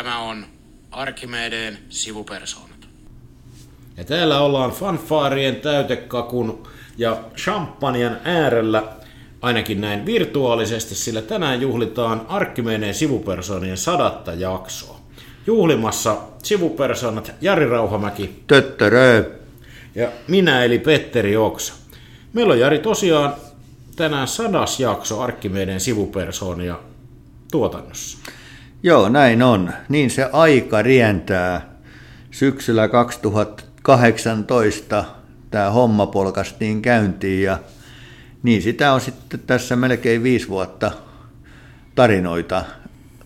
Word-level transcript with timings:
Tämä 0.00 0.18
on 0.18 0.46
Arkimedeen 0.90 1.78
sivupersoonat. 1.88 2.88
Ja 3.96 4.04
täällä 4.04 4.40
ollaan 4.40 4.70
fanfaarien 4.70 5.56
täytekakun 5.56 6.68
ja 6.98 7.24
champanjan 7.36 8.20
äärellä, 8.24 8.82
ainakin 9.42 9.80
näin 9.80 10.06
virtuaalisesti, 10.06 10.94
sillä 10.94 11.22
tänään 11.22 11.60
juhlitaan 11.60 12.26
Arkkimedeen 12.28 12.94
sivupersoonien 12.94 13.76
sadatta 13.76 14.32
jaksoa. 14.32 15.00
Juhlimassa 15.46 16.16
sivupersoonat 16.42 17.32
Jari 17.40 17.68
Rauhamäki 17.68 18.42
Töttörö. 18.46 19.30
ja 19.94 20.12
minä 20.28 20.64
eli 20.64 20.78
Petteri 20.78 21.36
Oksa. 21.36 21.74
Meillä 22.32 22.52
on 22.52 22.60
Jari 22.60 22.78
tosiaan 22.78 23.34
tänään 23.96 24.28
sadas 24.28 24.80
jakso 24.80 25.20
Arkkimedeen 25.20 25.80
sivupersoonia 25.80 26.78
tuotannossa. 27.50 28.18
Joo, 28.82 29.08
näin 29.08 29.42
on. 29.42 29.72
Niin 29.88 30.10
se 30.10 30.28
aika 30.32 30.82
rientää. 30.82 31.70
Syksyllä 32.30 32.88
2018 32.88 35.04
tämä 35.50 35.70
homma 35.70 36.06
polkastiin 36.06 36.82
käyntiin 36.82 37.42
ja 37.42 37.58
niin 38.42 38.62
sitä 38.62 38.92
on 38.92 39.00
sitten 39.00 39.40
tässä 39.40 39.76
melkein 39.76 40.22
viisi 40.22 40.48
vuotta 40.48 40.92
tarinoita, 41.94 42.64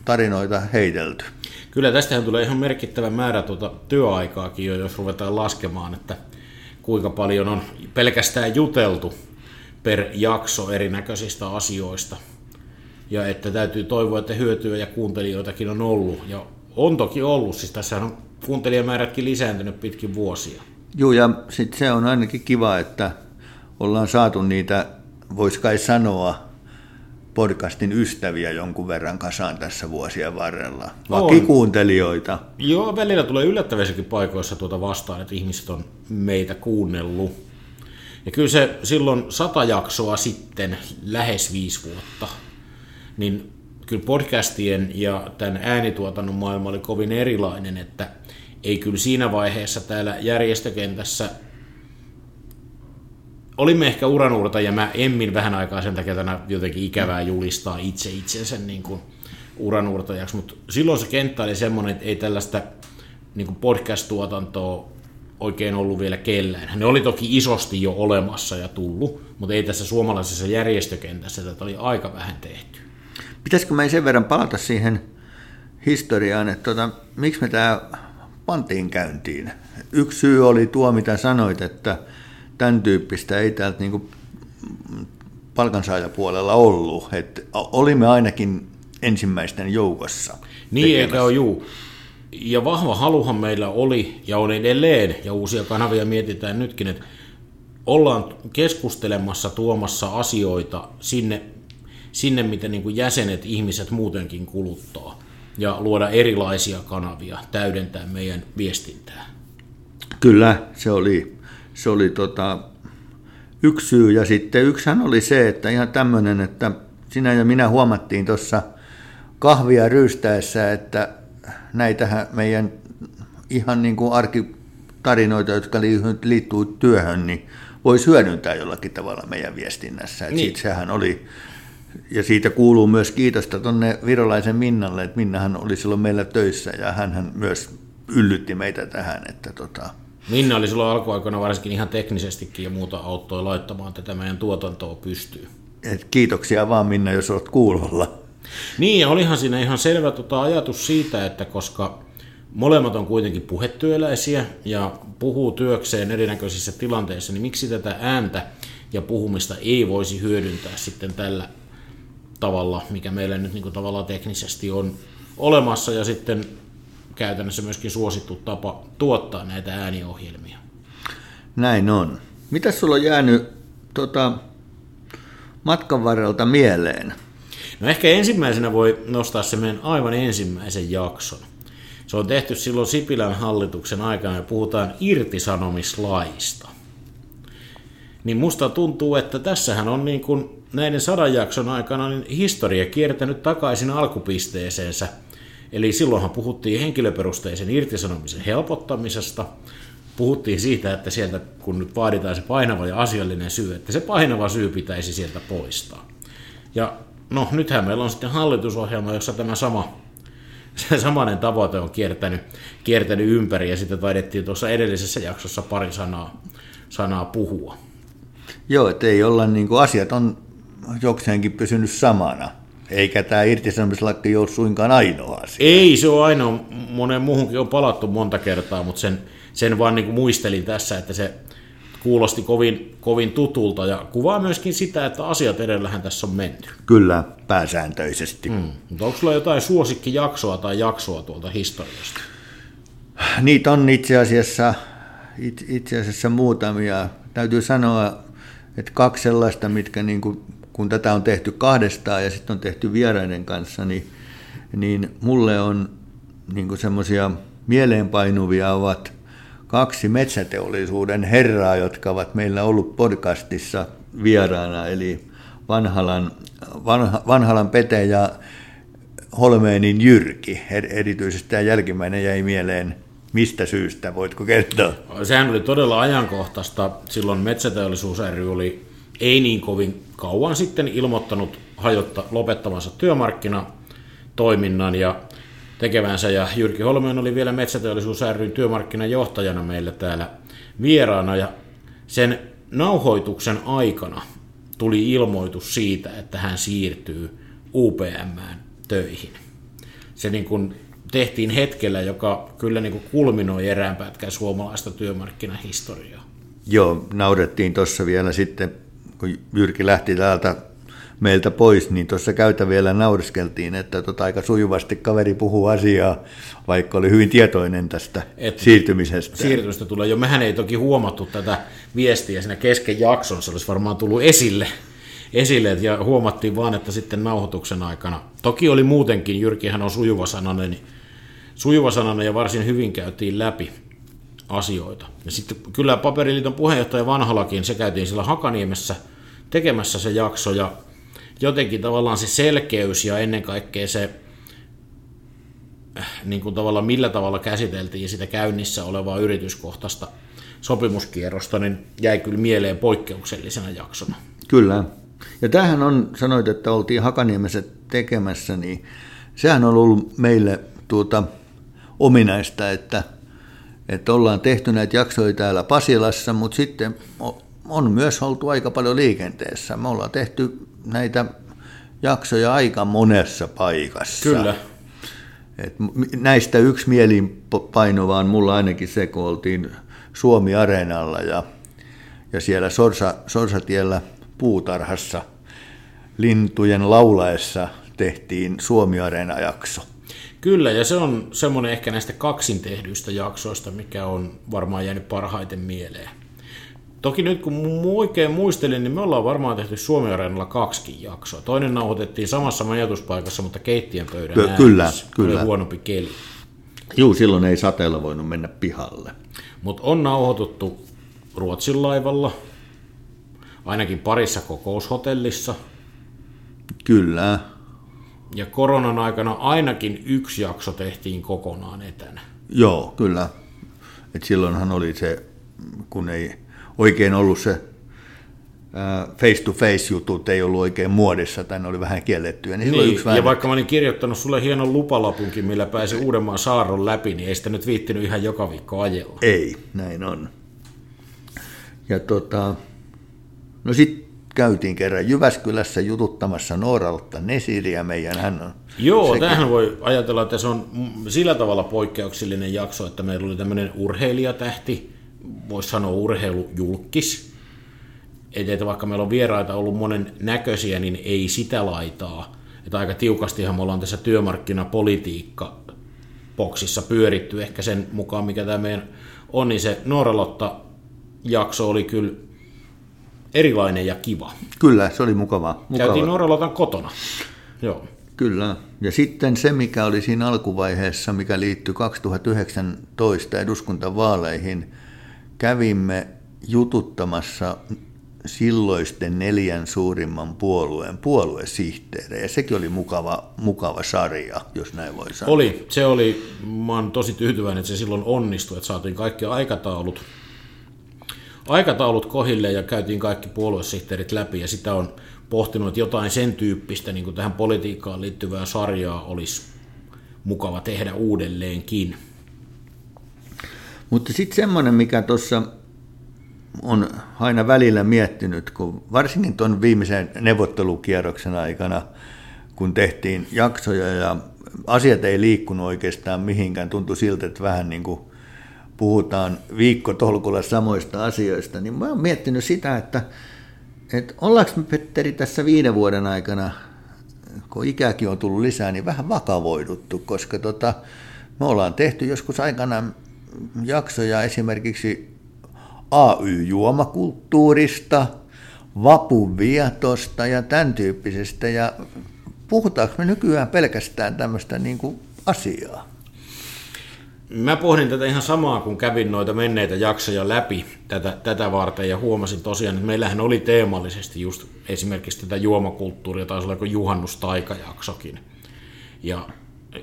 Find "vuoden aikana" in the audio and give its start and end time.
535.75-536.51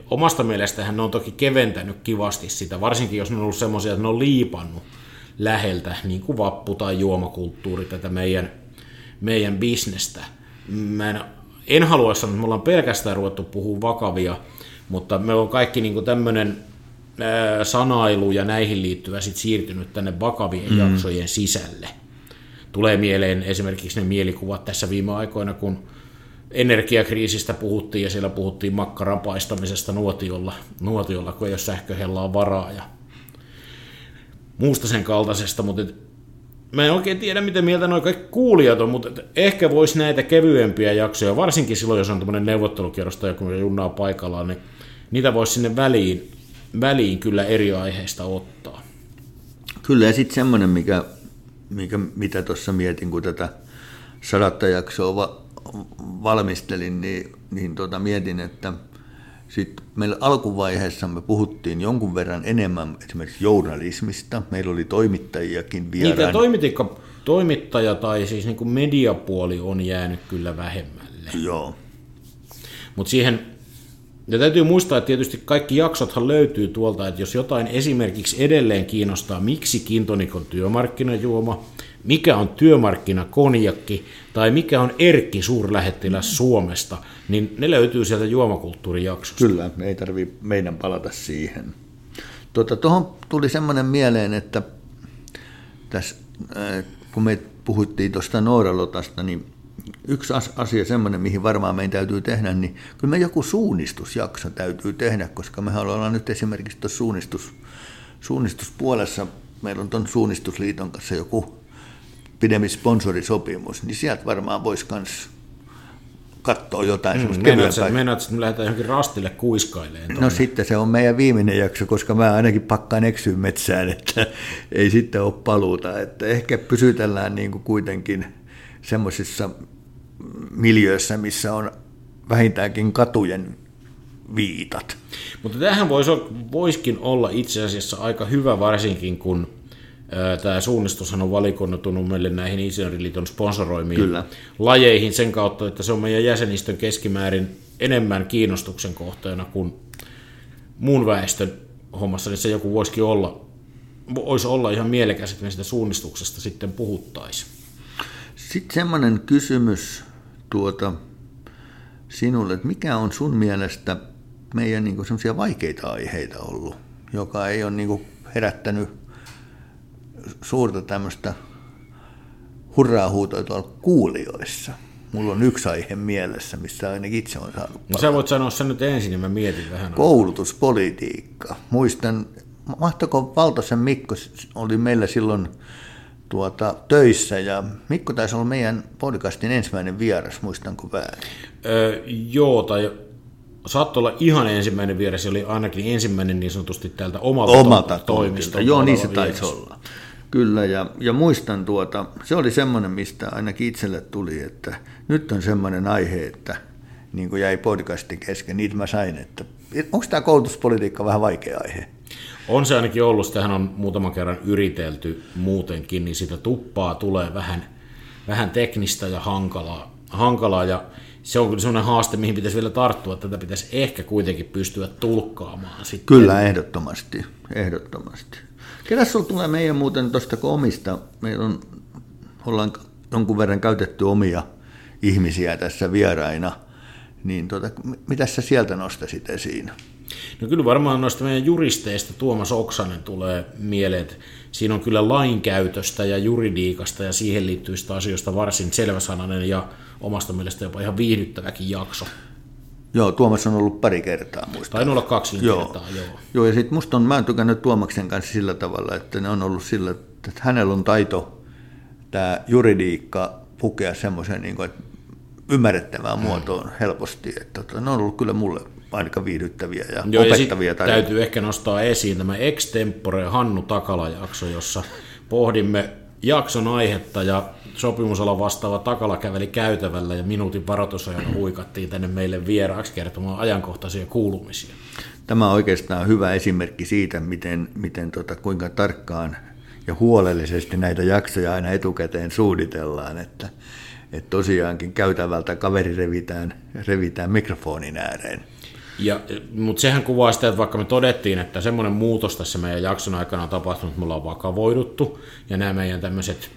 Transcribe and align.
omasta 0.09 0.43
mielestähän 0.43 0.97
ne 0.97 1.01
on 1.01 1.11
toki 1.11 1.31
keventänyt 1.31 1.97
kivasti 2.03 2.49
sitä, 2.49 2.81
varsinkin 2.81 3.19
jos 3.19 3.31
ne 3.31 3.35
on 3.35 3.41
ollut 3.41 3.55
semmoisia, 3.55 3.91
että 3.91 4.01
ne 4.01 4.07
on 4.07 4.19
liipannut 4.19 4.83
läheltä, 5.39 5.95
niin 6.03 6.21
kuin 6.21 6.37
vappu 6.37 6.75
tai 6.75 6.99
juomakulttuuri, 6.99 7.85
tätä 7.85 8.09
meidän, 8.09 8.51
meidän 9.21 9.57
bisnestä. 9.57 10.19
Mä 10.67 11.09
en, 11.09 11.21
en 11.67 11.83
halua 11.83 12.13
sanoa, 12.13 12.31
että 12.31 12.39
me 12.39 12.45
ollaan 12.45 12.61
pelkästään 12.61 13.15
ruvettu 13.15 13.43
puhua 13.43 13.81
vakavia, 13.81 14.37
mutta 14.89 15.17
me 15.17 15.33
on 15.33 15.49
kaikki 15.49 15.81
niin 15.81 16.05
tämmöinen 16.05 16.70
sanailu 17.63 18.31
ja 18.31 18.45
näihin 18.45 18.81
liittyvä 18.81 19.21
sit 19.21 19.35
siirtynyt 19.35 19.93
tänne 19.93 20.19
vakavien 20.19 20.71
mm. 20.71 20.79
jaksojen 20.79 21.27
sisälle. 21.27 21.87
Tulee 22.71 22.97
mieleen 22.97 23.43
esimerkiksi 23.43 23.99
ne 23.99 24.05
mielikuvat 24.07 24.65
tässä 24.65 24.89
viime 24.89 25.11
aikoina, 25.13 25.53
kun 25.53 25.83
energiakriisistä 26.51 27.53
puhuttiin 27.53 28.03
ja 28.03 28.09
siellä 28.09 28.29
puhuttiin 28.29 28.73
makkaran 28.73 29.19
paistamisesta 29.19 29.91
nuotiolla, 29.91 30.53
nuotiolla 30.81 31.31
kun 31.31 31.47
ei 31.47 31.53
ole 31.53 31.57
sähköhellaa 31.57 32.33
varaa 32.33 32.71
ja 32.71 32.83
muusta 34.57 34.87
sen 34.87 35.03
kaltaisesta, 35.03 35.63
mutta 35.63 35.81
et, 35.81 35.95
mä 36.71 36.85
en 36.85 36.91
oikein 36.91 37.19
tiedä, 37.19 37.41
miten 37.41 37.65
mieltä 37.65 37.87
noin 37.87 38.01
kaikki 38.01 38.23
kuulijat 38.31 38.81
on, 38.81 38.89
mutta 38.89 39.09
et, 39.09 39.25
ehkä 39.35 39.69
voisi 39.69 39.97
näitä 39.97 40.23
kevyempiä 40.23 40.93
jaksoja, 40.93 41.35
varsinkin 41.35 41.77
silloin, 41.77 41.97
jos 41.97 42.09
on 42.09 42.19
tämmöinen 42.19 42.45
neuvottelukierros 42.45 43.17
tai 43.17 43.29
joku 43.29 43.51
junnaa 43.51 43.89
paikallaan, 43.89 44.47
niin 44.47 44.59
niitä 45.11 45.33
voisi 45.33 45.53
sinne 45.53 45.75
väliin, 45.75 46.31
väliin 46.81 47.19
kyllä 47.19 47.43
eri 47.43 47.71
aiheista 47.73 48.23
ottaa. 48.23 48.81
Kyllä, 49.83 50.05
ja 50.05 50.13
sitten 50.13 50.35
semmoinen, 50.35 50.69
mikä, 50.69 51.03
mikä, 51.69 51.99
mitä 52.15 52.41
tuossa 52.41 52.71
mietin, 52.71 53.11
kun 53.11 53.21
tätä 53.21 53.49
sadatta 54.21 54.67
jaksoa 54.67 55.15
va- 55.15 55.41
valmistelin, 56.03 57.01
niin, 57.01 57.31
niin 57.51 57.75
tota 57.75 57.99
mietin, 57.99 58.39
että 58.39 58.73
sitten 59.47 59.85
meillä 59.95 60.17
alkuvaiheessa 60.19 61.07
me 61.07 61.21
puhuttiin 61.21 61.81
jonkun 61.81 62.15
verran 62.15 62.41
enemmän 62.45 62.97
esimerkiksi 63.05 63.43
journalismista. 63.43 64.41
Meillä 64.51 64.71
oli 64.71 64.85
toimittajiakin 64.85 65.91
vieraan. 65.91 66.17
Niitä 66.17 66.31
toimitikka, 66.31 66.99
toimittaja 67.25 67.95
tai 67.95 68.27
siis 68.27 68.45
niin 68.45 68.55
kuin 68.55 68.69
mediapuoli 68.69 69.59
on 69.59 69.81
jäänyt 69.81 70.19
kyllä 70.29 70.57
vähemmälle. 70.57 71.29
Joo. 71.43 71.75
Mutta 72.95 73.09
siihen, 73.09 73.45
ja 74.31 74.39
täytyy 74.39 74.63
muistaa, 74.63 74.97
että 74.97 75.07
tietysti 75.07 75.41
kaikki 75.45 75.75
jaksothan 75.75 76.27
löytyy 76.27 76.67
tuolta, 76.67 77.07
että 77.07 77.21
jos 77.21 77.35
jotain 77.35 77.67
esimerkiksi 77.67 78.43
edelleen 78.43 78.85
kiinnostaa, 78.85 79.39
miksi 79.39 79.79
kintonik 79.79 80.35
on 80.35 80.45
työmarkkinajuoma, 80.45 81.63
mikä 82.03 82.37
on 82.37 82.49
työmarkkinakonjakki 82.49 84.05
tai 84.33 84.51
mikä 84.51 84.81
on 84.81 84.91
Erkki 84.99 85.41
suurlähettiläs 85.41 86.37
Suomesta, 86.37 86.97
niin 87.29 87.55
ne 87.57 87.71
löytyy 87.71 88.05
sieltä 88.05 88.25
juomakulttuurijaksosta. 88.25 89.47
Kyllä, 89.47 89.69
ei 89.83 89.95
tarvi 89.95 90.33
meidän 90.41 90.77
palata 90.77 91.09
siihen. 91.11 91.73
Tuota, 92.53 92.75
tuohon 92.75 93.13
tuli 93.29 93.49
semmoinen 93.49 93.85
mieleen, 93.85 94.33
että 94.33 94.61
tässä, 95.89 96.15
äh, 96.57 96.85
kun 97.11 97.23
me 97.23 97.39
puhuttiin 97.65 98.11
tuosta 98.11 98.41
Nooralotasta, 98.41 99.23
niin 99.23 99.45
yksi 100.07 100.33
asia 100.55 100.85
semmoinen, 100.85 101.21
mihin 101.21 101.43
varmaan 101.43 101.75
meidän 101.75 101.91
täytyy 101.91 102.21
tehdä, 102.21 102.53
niin 102.53 102.75
kyllä 102.97 103.11
me 103.11 103.17
joku 103.17 103.43
suunnistusjakso 103.43 104.49
täytyy 104.49 104.93
tehdä, 104.93 105.27
koska 105.27 105.61
me 105.61 105.79
ollaan 105.79 106.13
nyt 106.13 106.29
esimerkiksi 106.29 106.77
tuossa 106.77 106.97
suunnistus, 106.97 107.53
suunnistuspuolessa, 108.21 109.27
meillä 109.61 109.81
on 109.81 109.89
tuon 109.89 110.07
suunnistusliiton 110.07 110.91
kanssa 110.91 111.15
joku 111.15 111.61
pidempi 112.39 112.69
sponsorisopimus, 112.69 113.83
niin 113.83 113.95
sieltä 113.95 114.25
varmaan 114.25 114.63
voisi 114.63 114.85
myös 114.91 115.29
katsoa 116.41 116.83
jotain 116.83 117.17
mm, 117.17 117.19
semmoista. 117.21 117.89
Meinaat, 117.89 118.21
että 118.21 118.33
me 118.33 118.41
lähdetään 118.41 118.65
johonkin 118.65 118.85
rastille 118.85 119.29
kuiskailemaan. 119.29 120.21
No 120.21 120.29
sitten 120.29 120.65
se 120.65 120.77
on 120.77 120.87
meidän 120.87 121.17
viimeinen 121.17 121.57
jakso, 121.57 121.85
koska 121.85 122.15
mä 122.15 122.33
ainakin 122.33 122.61
pakkaan 122.61 123.03
eksyyn 123.03 123.39
metsään, 123.39 123.89
että 123.89 124.27
ei 124.71 124.89
sitten 124.89 125.23
ole 125.23 125.33
paluuta. 125.43 125.99
Että 125.99 126.25
ehkä 126.25 126.57
pysytellään 126.57 127.35
niin 127.35 127.51
kuin 127.51 127.63
kuitenkin 127.63 128.25
semmoisissa 128.81 129.49
miljöissä, 130.51 131.17
missä 131.17 131.53
on 131.53 131.71
vähintäänkin 132.29 132.93
katujen 132.93 133.57
viitat. 134.35 134.97
Mutta 135.43 135.57
tähän 135.57 135.89
voisi, 135.89 136.11
voisikin 136.51 136.99
olla 136.99 137.29
itse 137.29 137.63
asiassa 137.63 137.97
aika 137.97 138.25
hyvä, 138.25 138.59
varsinkin 138.59 139.17
kun 139.17 139.47
Tämä 140.41 140.61
suunnistushan 140.61 141.21
on 141.21 141.31
valikoitunut 141.31 142.07
meille 142.07 142.29
näihin 142.29 142.59
Insinööriliiton 142.59 143.27
sponsoroimiin 143.27 144.01
Kyllä. 144.01 144.25
lajeihin 144.59 145.13
sen 145.13 145.31
kautta, 145.31 145.67
että 145.67 145.83
se 145.83 145.91
on 145.91 145.99
meidän 145.99 146.23
jäsenistön 146.23 146.77
keskimäärin 146.77 147.57
enemmän 147.79 148.25
kiinnostuksen 148.25 148.93
kohteena 148.93 149.45
kuin 149.45 149.73
muun 150.79 151.05
väestön 151.05 151.53
hommassa, 151.99 152.29
niin 152.29 152.37
se 152.37 152.49
joku 152.49 152.73
voisikin 152.73 153.03
olla, 153.03 153.45
voisi 154.15 154.47
olla 154.47 154.71
ihan 154.71 154.89
mielekäs, 154.89 155.31
että 155.31 155.43
me 155.43 155.51
sitä 155.51 155.63
suunnistuksesta 155.63 156.41
sitten 156.41 156.71
puhuttaisiin. 156.71 157.51
Sitten 158.35 158.73
semmoinen 158.73 159.19
kysymys 159.25 160.03
tuota, 160.51 160.93
sinulle, 162.09 162.53
että 162.53 162.67
mikä 162.67 162.97
on 162.97 163.11
sun 163.11 163.35
mielestä 163.35 163.97
meidän 164.53 164.83
niin 164.83 165.05
semmoisia 165.05 165.37
vaikeita 165.37 165.87
aiheita 165.87 166.39
ollut, 166.39 166.75
joka 167.13 167.47
ei 167.47 167.63
ole 167.63 167.71
niin 167.71 168.05
herättänyt 168.35 168.89
suurta 170.41 170.81
tämmöistä 170.81 171.33
hurraa 172.77 173.09
huutoa 173.09 173.43
tuolla 173.43 173.69
kuulijoissa. 173.81 174.71
Mulla 175.11 175.31
on 175.31 175.43
yksi 175.43 175.69
aihe 175.69 175.95
mielessä, 175.95 176.57
missä 176.57 176.89
ainakin 176.89 177.19
itse 177.19 177.39
on 177.39 177.51
saanut 177.55 177.81
No 177.89 177.97
sä 177.97 178.13
voit 178.13 178.27
sanoa 178.27 178.49
sen 178.49 178.67
nyt 178.67 178.81
ensin, 178.81 179.09
niin 179.09 179.19
mä 179.19 179.29
mietin 179.29 179.71
vähän. 179.71 179.93
Koulutuspolitiikka. 179.93 181.55
Muistan, 181.69 182.25
mahtako 182.79 183.33
Valtosen 183.35 183.79
Mikko 183.79 184.15
oli 184.55 184.77
meillä 184.77 185.07
silloin 185.07 185.49
tuota, 186.31 186.75
töissä 186.87 187.39
ja 187.39 187.63
Mikko 187.89 188.13
taisi 188.13 188.35
olla 188.35 188.45
meidän 188.45 188.83
podcastin 188.99 189.51
ensimmäinen 189.51 189.99
vieras, 189.99 190.41
muistanko 190.41 190.89
väärin? 190.91 191.23
Öö, 191.65 192.03
joo, 192.07 192.63
tai 192.63 192.91
saattoi 193.65 194.01
olla 194.01 194.17
ihan 194.19 194.47
ensimmäinen 194.47 194.97
vieras, 194.97 195.25
oli 195.25 195.43
ainakin 195.43 195.93
ensimmäinen 195.93 196.39
niin 196.39 196.51
sanotusti 196.51 196.89
täältä 196.89 197.19
omalta, 197.19 197.51
omalta 197.51 197.99
toimistolta. 197.99 198.65
Joo, 198.67 198.81
niin 198.81 198.97
se 198.97 199.07
taisi 199.07 199.45
olla. 199.45 199.79
Kyllä, 200.31 200.65
ja, 200.65 200.85
ja 200.99 201.13
muistan 201.13 201.65
tuota, 201.65 202.05
se 202.23 202.35
oli 202.35 202.51
semmoinen, 202.51 202.91
mistä 202.91 203.29
ainakin 203.31 203.67
itselle 203.67 204.01
tuli, 204.01 204.39
että 204.39 204.75
nyt 205.07 205.31
on 205.31 205.41
semmoinen 205.41 205.87
aihe, 205.87 206.25
että 206.25 206.55
niin 207.13 207.29
kuin 207.29 207.41
jäi 207.41 207.57
podcastin 207.57 208.19
kesken, 208.19 208.57
niitä 208.57 208.75
mä 208.75 208.87
sain, 208.87 209.17
että 209.17 209.45
onko 209.91 210.05
tämä 210.09 210.21
koulutuspolitiikka 210.21 211.05
vähän 211.05 211.21
vaikea 211.21 211.59
aihe? 211.63 211.87
On 212.51 212.65
se 212.65 212.75
ainakin 212.75 213.03
ollut, 213.03 213.25
sitähän 213.25 213.51
on 213.51 213.73
muutaman 213.77 214.11
kerran 214.11 214.37
yritelty 214.45 215.23
muutenkin, 215.35 216.05
niin 216.05 216.15
sitä 216.15 216.37
tuppaa 216.37 216.95
tulee 216.95 217.33
vähän, 217.33 217.65
vähän 218.27 218.49
teknistä 218.49 219.07
ja 219.07 219.19
hankalaa, 219.19 219.95
hankalaa 220.09 220.65
ja 220.65 220.83
se 221.23 221.39
on 221.39 221.47
kyllä 221.47 221.61
sellainen 221.61 221.83
haaste, 221.83 222.17
mihin 222.17 222.35
pitäisi 222.35 222.55
vielä 222.55 222.69
tarttua, 222.69 223.13
että 223.13 223.27
tätä 223.27 223.41
pitäisi 223.41 223.67
ehkä 223.71 224.03
kuitenkin 224.03 224.45
pystyä 224.45 224.87
tulkkaamaan. 224.87 225.85
Sitten. 225.85 226.05
Kyllä, 226.05 226.41
ehdottomasti, 226.41 227.25
ehdottomasti. 227.55 228.37
Ketäs 228.83 229.11
sulla 229.11 229.25
tulee 229.25 229.47
meidän 229.47 229.75
muuten 229.75 230.11
tuosta 230.11 230.37
omista? 230.41 230.99
Meillä 231.21 231.45
on, 231.45 231.59
ollaan 232.45 232.73
jonkun 233.11 233.37
verran 233.37 233.61
käytetty 233.61 234.03
omia 234.03 234.43
ihmisiä 235.01 235.57
tässä 235.57 235.91
vieraina, 235.91 236.51
niin 237.23 237.47
tota, 237.47 237.69
mitä 238.07 238.25
sä 238.25 238.41
sieltä 238.41 238.75
nostasit 238.75 239.29
esiin? 239.29 239.71
No 240.41 240.47
kyllä 240.47 240.65
varmaan 240.65 241.01
noista 241.01 241.23
meidän 241.23 241.45
juristeista 241.45 242.13
Tuomas 242.13 242.51
Oksanen 242.51 243.03
tulee 243.03 243.45
mieleen, 243.57 244.01
että 244.01 244.15
siinä 244.51 244.73
on 244.73 244.79
kyllä 244.79 245.07
lainkäytöstä 245.07 246.05
ja 246.05 246.17
juridiikasta 246.17 247.03
ja 247.03 247.13
siihen 247.13 247.45
liittyvistä 247.45 247.95
asioista 247.95 248.35
varsin 248.35 248.73
selväsanainen 248.73 249.49
ja 249.49 249.67
omasta 250.01 250.33
mielestä 250.33 250.65
jopa 250.65 250.81
ihan 250.81 250.97
viihdyttäväkin 250.97 251.69
jakso. 251.69 252.05
Joo, 252.93 253.11
Tuomas 253.11 253.47
on 253.47 253.55
ollut 253.55 253.81
pari 253.81 254.01
kertaa, 254.01 254.49
muistan. 254.53 254.79
Tain 254.79 254.89
olla 254.89 255.01
kaksi 255.01 255.37
joo. 255.41 255.65
kertaa, 255.65 255.85
joo. 255.95 256.05
Joo, 256.33 256.45
ja 256.45 256.53
sitten 256.53 256.73
musta 256.73 256.97
on, 256.97 257.03
mä 257.03 257.15
oon 257.15 257.25
tykännyt 257.25 257.61
Tuomaksen 257.61 258.07
kanssa 258.07 258.33
sillä 258.33 258.53
tavalla, 258.53 258.95
että 258.95 259.21
ne 259.21 259.29
on 259.29 259.43
ollut 259.43 259.63
sillä, 259.63 259.91
että 259.91 260.31
hänellä 260.39 260.73
on 260.73 260.83
taito 260.83 261.43
tämä 262.11 262.39
juridiikka 262.47 263.41
pukea 263.57 263.93
semmoisen 263.93 264.41
niin 264.41 264.55
kuin, 264.55 264.69
ymmärrettävään 265.51 266.19
mm. 266.19 266.25
muotoon 266.25 266.71
helposti. 266.79 267.33
Että, 267.41 267.63
tota, 267.63 267.81
ne 267.81 267.89
on 267.89 267.99
ollut 267.99 268.17
kyllä 268.17 268.33
mulle 268.33 268.61
aika 268.91 269.25
viihdyttäviä 269.25 269.85
ja 269.95 270.03
Joo, 270.11 270.23
opettavia. 270.23 270.67
Ja 270.67 270.75
täytyy 270.75 271.21
ehkä 271.21 271.41
nostaa 271.41 271.81
esiin 271.81 272.17
tämä 272.17 272.37
Extempore 272.37 273.23
Hannu 273.23 273.61
Takala-jakso, 273.61 274.45
jossa 274.45 274.83
pohdimme 275.29 275.89
jakson 276.21 276.67
aihetta 276.67 277.23
ja 277.23 277.49
sopimusala 277.75 278.39
vastaava 278.39 278.79
Takala 278.79 279.17
käveli 279.17 279.47
käytävällä 279.47 280.15
ja 280.15 280.23
minuutin 280.23 280.67
varoitusajalla 280.67 281.29
huikattiin 281.33 281.89
tänne 281.89 282.07
meille 282.07 282.45
vieraaksi 282.45 282.93
kertomaan 282.93 283.39
ajankohtaisia 283.39 284.05
kuulumisia. 284.05 284.75
tämä 285.27 285.47
on 285.47 285.53
oikeastaan 285.53 286.07
hyvä 286.07 286.33
esimerkki 286.33 286.85
siitä, 286.85 287.19
miten, 287.19 287.69
miten 287.75 288.11
tota, 288.11 288.35
kuinka 288.35 288.69
tarkkaan 288.69 289.37
ja 289.87 289.95
huolellisesti 289.99 290.77
näitä 290.77 291.03
jaksoja 291.03 291.53
aina 291.53 291.71
etukäteen 291.71 292.31
suunnitellaan, 292.31 293.17
että, 293.17 293.49
että 294.11 294.29
tosiaankin 294.29 294.93
käytävältä 294.93 295.55
kaveri 295.55 295.95
revitään, 295.95 296.53
revitään 296.87 297.31
mikrofonin 297.31 297.97
ääreen. 297.97 298.43
Ja, 299.01 299.19
mutta 299.53 299.81
sehän 299.81 300.03
kuvaa 300.03 300.31
sitä, 300.31 300.47
että 300.47 300.57
vaikka 300.57 300.77
me 300.77 300.85
todettiin, 300.85 301.39
että 301.39 301.61
semmoinen 301.61 301.93
muutos 301.93 302.35
tässä 302.35 302.59
meidän 302.59 302.83
jakson 302.83 303.15
aikana 303.15 303.43
on 303.43 303.49
tapahtunut, 303.49 303.97
me 303.97 304.03
ollaan 304.03 304.23
vakavoiduttu, 304.23 305.19
ja 305.49 305.57
nämä 305.57 305.73
meidän 305.73 306.01
tämmöiset 306.01 306.51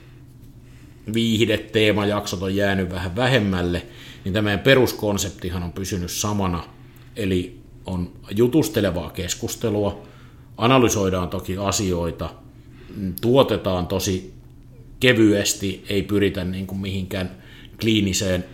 viihdeteemajaksot 1.15 2.43
on 2.43 2.57
jäänyt 2.57 2.91
vähän 2.91 3.17
vähemmälle, 3.17 3.83
niin 4.25 4.33
tämä 4.33 4.45
meidän 4.45 4.65
peruskonseptihan 4.65 5.63
on 5.63 5.73
pysynyt 5.73 6.11
samana, 6.11 6.65
eli 7.17 7.59
on 7.87 8.13
jutustelevaa 8.37 9.11
keskustelua, 9.11 10.03
analysoidaan 10.57 11.29
toki 11.29 11.57
asioita, 11.59 12.31
tuotetaan 13.21 13.87
tosi 13.87 14.35
kevyesti, 15.01 15.85
ei 15.89 16.03
pyritä 16.03 16.45
niin 16.45 16.67
kuin 16.67 16.79
mihinkään 16.79 17.31
kliiniseen, 17.81 18.45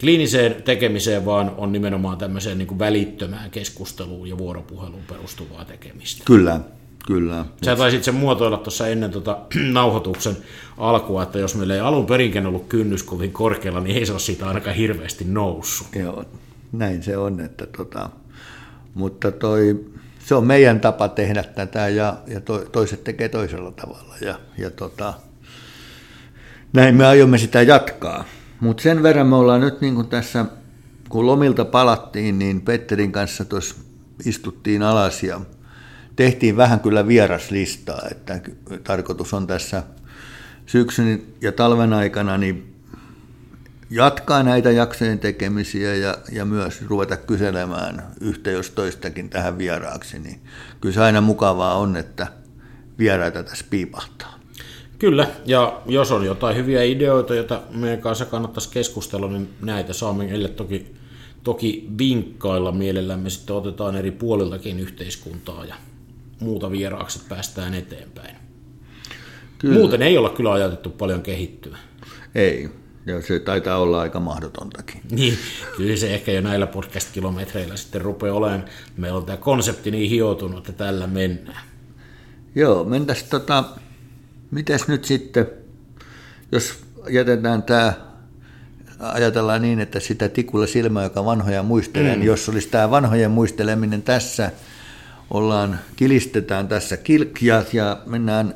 kliiniseen 0.00 0.62
tekemiseen, 0.62 1.24
vaan 1.24 1.52
on 1.56 1.72
nimenomaan 1.72 2.18
tämmöiseen 2.18 2.58
niin 2.58 2.68
kuin 2.68 2.78
välittömään 2.78 3.50
keskusteluun 3.50 4.28
ja 4.28 4.38
vuoropuheluun 4.38 5.02
perustuvaa 5.08 5.64
tekemistä. 5.64 6.24
Kyllä, 6.24 6.60
kyllä. 7.06 7.44
Sä 7.64 7.76
taisit 7.76 8.04
sen 8.04 8.14
muotoilla 8.14 8.56
tuossa 8.56 8.88
ennen 8.88 9.10
tota, 9.10 9.38
nauhoituksen 9.72 10.36
alkua, 10.78 11.22
että 11.22 11.38
jos 11.38 11.54
meillä 11.54 11.74
ei 11.74 11.80
alun 11.80 12.06
perinkään 12.06 12.46
ollut 12.46 12.66
kynnys 12.68 13.02
kovin 13.02 13.32
korkealla, 13.32 13.80
niin 13.80 13.96
ei 13.96 14.06
se 14.06 14.12
ole 14.12 14.20
siitä 14.20 14.48
ainakaan 14.48 14.76
hirveästi 14.76 15.24
noussut. 15.24 15.86
Joo, 15.94 16.24
näin 16.72 17.02
se 17.02 17.16
on, 17.16 17.40
että 17.40 17.66
tota, 17.66 18.10
mutta 18.94 19.32
toi, 19.32 19.84
se 20.18 20.34
on 20.34 20.46
meidän 20.46 20.80
tapa 20.80 21.08
tehdä 21.08 21.42
tätä 21.42 21.88
ja, 21.88 22.16
ja 22.26 22.40
to, 22.40 22.58
toiset 22.58 23.04
tekee 23.04 23.28
toisella 23.28 23.72
tavalla 23.72 24.14
ja, 24.20 24.34
ja 24.58 24.70
tota, 24.70 25.14
näin 26.72 26.94
me 26.94 27.06
aiomme 27.06 27.38
sitä 27.38 27.62
jatkaa. 27.62 28.24
Mutta 28.60 28.82
sen 28.82 29.02
verran 29.02 29.26
me 29.26 29.36
ollaan 29.36 29.60
nyt 29.60 29.80
niin 29.80 29.94
kuin 29.94 30.08
tässä, 30.08 30.44
kun 31.08 31.26
lomilta 31.26 31.64
palattiin, 31.64 32.38
niin 32.38 32.60
Petterin 32.60 33.12
kanssa 33.12 33.44
tuossa 33.44 33.74
istuttiin 34.24 34.82
alas 34.82 35.22
ja 35.22 35.40
tehtiin 36.16 36.56
vähän 36.56 36.80
kyllä 36.80 37.06
vieraslistaa, 37.06 38.02
että 38.10 38.40
tarkoitus 38.84 39.34
on 39.34 39.46
tässä 39.46 39.82
syksyn 40.66 41.22
ja 41.40 41.52
talven 41.52 41.92
aikana 41.92 42.38
niin 42.38 42.74
jatkaa 43.90 44.42
näitä 44.42 44.70
jaksojen 44.70 45.18
tekemisiä 45.18 45.94
ja, 45.94 46.18
ja 46.32 46.44
myös 46.44 46.82
ruveta 46.88 47.16
kyselemään 47.16 48.02
yhtä 48.20 48.50
jos 48.50 48.70
toistakin 48.70 49.30
tähän 49.30 49.58
vieraaksi, 49.58 50.18
niin 50.18 50.40
kyllä 50.80 50.94
se 50.94 51.00
aina 51.00 51.20
mukavaa 51.20 51.74
on, 51.74 51.96
että 51.96 52.26
vieraita 52.98 53.42
tässä 53.42 53.64
piipahtaa. 53.70 54.39
Kyllä, 55.00 55.28
ja 55.46 55.82
jos 55.86 56.12
on 56.12 56.24
jotain 56.24 56.56
hyviä 56.56 56.82
ideoita, 56.82 57.34
joita 57.34 57.62
meidän 57.70 58.00
kanssa 58.00 58.24
kannattaisi 58.24 58.70
keskustella, 58.70 59.28
niin 59.28 59.48
näitä 59.60 59.92
saamme 59.92 60.24
meille 60.24 60.48
toki, 60.48 60.94
toki 61.44 61.88
vinkkailla 61.98 62.72
mielellämme. 62.72 63.30
Sitten 63.30 63.56
otetaan 63.56 63.96
eri 63.96 64.10
puoliltakin 64.10 64.80
yhteiskuntaa 64.80 65.64
ja 65.64 65.74
muuta 66.40 66.70
vieraaksi, 66.70 67.18
että 67.18 67.34
päästään 67.34 67.74
eteenpäin. 67.74 68.36
Kyllä. 69.58 69.78
Muuten 69.78 70.02
ei 70.02 70.18
olla 70.18 70.28
kyllä 70.28 70.52
ajatettu 70.52 70.90
paljon 70.90 71.22
kehittyä. 71.22 71.78
Ei, 72.34 72.70
ja 73.06 73.22
se 73.22 73.38
taitaa 73.38 73.78
olla 73.78 74.00
aika 74.00 74.20
mahdotontakin. 74.20 75.00
Niin, 75.10 75.38
kyllä 75.76 75.96
se 75.96 76.14
ehkä 76.14 76.32
jo 76.32 76.40
näillä 76.40 76.66
podcast-kilometreillä 76.66 77.76
sitten 77.76 78.00
rupeaa 78.00 78.36
olemaan. 78.36 78.64
Meillä 78.96 79.18
on 79.18 79.26
tämä 79.26 79.36
konsepti 79.36 79.90
niin 79.90 80.10
hioutunut, 80.10 80.58
että 80.68 80.84
tällä 80.84 81.06
mennään. 81.06 81.62
Joo, 82.54 82.84
mentäs 82.84 83.22
tota, 83.22 83.64
mitäs 84.50 84.88
nyt 84.88 85.04
sitten, 85.04 85.46
jos 86.52 86.78
jätetään 87.08 87.62
tämä, 87.62 87.92
ajatellaan 88.98 89.62
niin, 89.62 89.80
että 89.80 90.00
sitä 90.00 90.28
tikulla 90.28 90.66
silmä, 90.66 91.02
joka 91.02 91.24
vanhoja 91.24 91.62
muistelee, 91.62 92.14
mm. 92.14 92.20
niin 92.20 92.26
jos 92.26 92.48
olisi 92.48 92.68
tämä 92.68 92.90
vanhojen 92.90 93.30
muisteleminen 93.30 94.02
tässä, 94.02 94.50
ollaan, 95.30 95.78
kilistetään 95.96 96.68
tässä 96.68 96.96
kilkjat 96.96 97.74
ja 97.74 98.02
mennään 98.06 98.54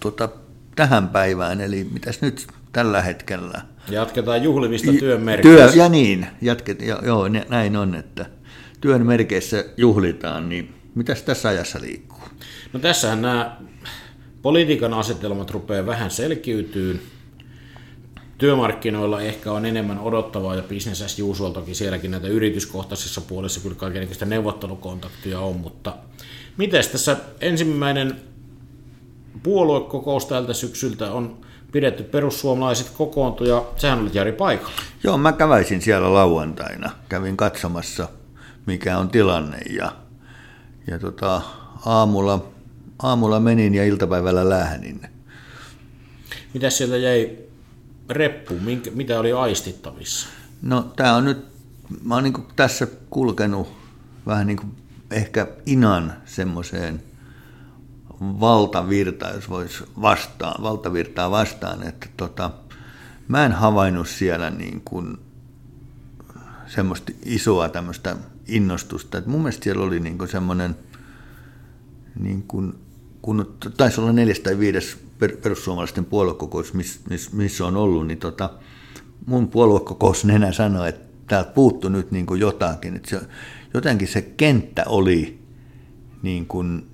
tota, 0.00 0.28
tähän 0.76 1.08
päivään, 1.08 1.60
eli 1.60 1.88
mitäs 1.92 2.20
nyt 2.20 2.46
tällä 2.72 3.02
hetkellä. 3.02 3.62
Jatketaan 3.88 4.42
juhlivista 4.42 4.92
työn 4.92 5.20
merkeissä. 5.20 5.72
Työ, 5.72 5.82
ja 5.82 5.88
niin, 5.88 6.26
jatket, 6.40 6.82
joo, 6.82 7.04
joo, 7.04 7.28
näin 7.48 7.76
on, 7.76 7.94
että 7.94 8.26
työn 8.80 9.06
merkeissä 9.06 9.64
juhlitaan, 9.76 10.48
niin 10.48 10.74
mitäs 10.94 11.22
tässä 11.22 11.48
ajassa 11.48 11.80
liikkuu? 11.80 12.20
No 12.72 12.80
tässähän 12.80 13.22
nämä 13.22 13.56
politiikan 14.42 14.94
asetelmat 14.94 15.50
rupeaa 15.50 15.86
vähän 15.86 16.10
selkiytyyn. 16.10 17.00
Työmarkkinoilla 18.38 19.20
ehkä 19.20 19.52
on 19.52 19.66
enemmän 19.66 19.98
odottavaa 19.98 20.54
ja 20.54 20.62
business 20.62 21.02
as 21.02 21.18
usual, 21.18 21.52
toki 21.52 21.74
sielläkin 21.74 22.10
näitä 22.10 22.28
yrityskohtaisissa 22.28 23.20
puolissa 23.20 23.60
kyllä 23.60 23.74
kaikenlaista 23.74 24.24
neuvottelukontaktia 24.24 25.40
on, 25.40 25.56
mutta 25.56 25.96
miten 26.56 26.84
tässä 26.92 27.16
ensimmäinen 27.40 28.20
puoluekokous 29.42 30.26
tältä 30.26 30.52
syksyltä 30.52 31.12
on 31.12 31.38
pidetty 31.72 32.02
perussuomalaiset 32.02 32.90
kokoontu 32.90 33.44
ja 33.44 33.64
sehän 33.76 33.98
oli 33.98 34.10
Jari 34.14 34.32
paikalla. 34.32 34.82
Joo, 35.04 35.18
mä 35.18 35.32
käväisin 35.32 35.82
siellä 35.82 36.14
lauantaina. 36.14 36.90
Kävin 37.08 37.36
katsomassa, 37.36 38.08
mikä 38.66 38.98
on 38.98 39.08
tilanne 39.08 39.58
ja, 39.58 39.92
ja 40.86 40.98
tota, 40.98 41.42
aamulla, 41.86 42.46
aamulla 43.02 43.40
menin 43.40 43.74
ja 43.74 43.84
iltapäivällä 43.84 44.48
lähdin. 44.48 45.00
Mitä 46.54 46.70
sieltä 46.70 46.96
jäi 46.96 47.38
reppu? 48.08 48.54
mitä 48.94 49.20
oli 49.20 49.32
aistittavissa? 49.32 50.28
No 50.62 50.92
tämä 50.96 51.14
on 51.14 51.24
nyt, 51.24 51.46
mä 52.04 52.14
oon 52.14 52.24
niin 52.24 52.46
tässä 52.56 52.86
kulkenut 53.10 53.72
vähän 54.26 54.46
niin 54.46 54.56
kuin 54.56 54.72
ehkä 55.10 55.48
inan 55.66 56.12
semmoiseen 56.24 57.02
valtavirta, 58.20 59.28
jos 59.28 59.50
voisi 59.50 59.84
vastaan, 60.00 60.62
valtavirtaa 60.62 61.30
vastaan, 61.30 61.82
että 61.82 62.08
tota, 62.16 62.50
mä 63.28 63.46
en 63.46 63.52
havainnut 63.52 64.08
siellä 64.08 64.50
niin 64.50 64.82
kuin 64.84 65.16
semmoista 66.66 67.12
isoa 67.24 67.68
tämmöistä 67.68 68.16
innostusta. 68.48 69.18
Et 69.18 69.26
mun 69.26 69.40
mielestä 69.40 69.64
siellä 69.64 69.84
oli 69.84 70.00
niin 70.00 70.18
kuin 70.18 70.28
semmoinen, 70.28 70.76
niin 72.20 72.42
kuin, 72.42 72.74
kun 73.22 73.56
taisi 73.76 74.00
olla 74.00 74.12
neljäs 74.12 74.40
tai 74.40 74.58
viides 74.58 74.98
perussuomalaisten 75.42 76.04
puoluekokous, 76.04 76.74
missä 76.74 77.00
miss, 77.10 77.32
miss 77.32 77.60
on 77.60 77.76
ollut, 77.76 78.06
niin 78.06 78.18
tota, 78.18 78.50
mun 79.26 79.48
puoluekokous 79.48 80.24
nenä 80.24 80.52
sanoi, 80.52 80.88
että 80.88 81.10
täältä 81.26 81.50
puuttu 81.50 81.88
nyt 81.88 82.10
niin 82.10 82.26
kuin 82.26 82.40
jotakin. 82.40 82.96
Että 82.96 83.10
se, 83.10 83.20
jotenkin 83.74 84.08
se 84.08 84.22
kenttä 84.22 84.84
oli 84.86 85.38
niin 86.22 86.46
kuin, 86.46 86.86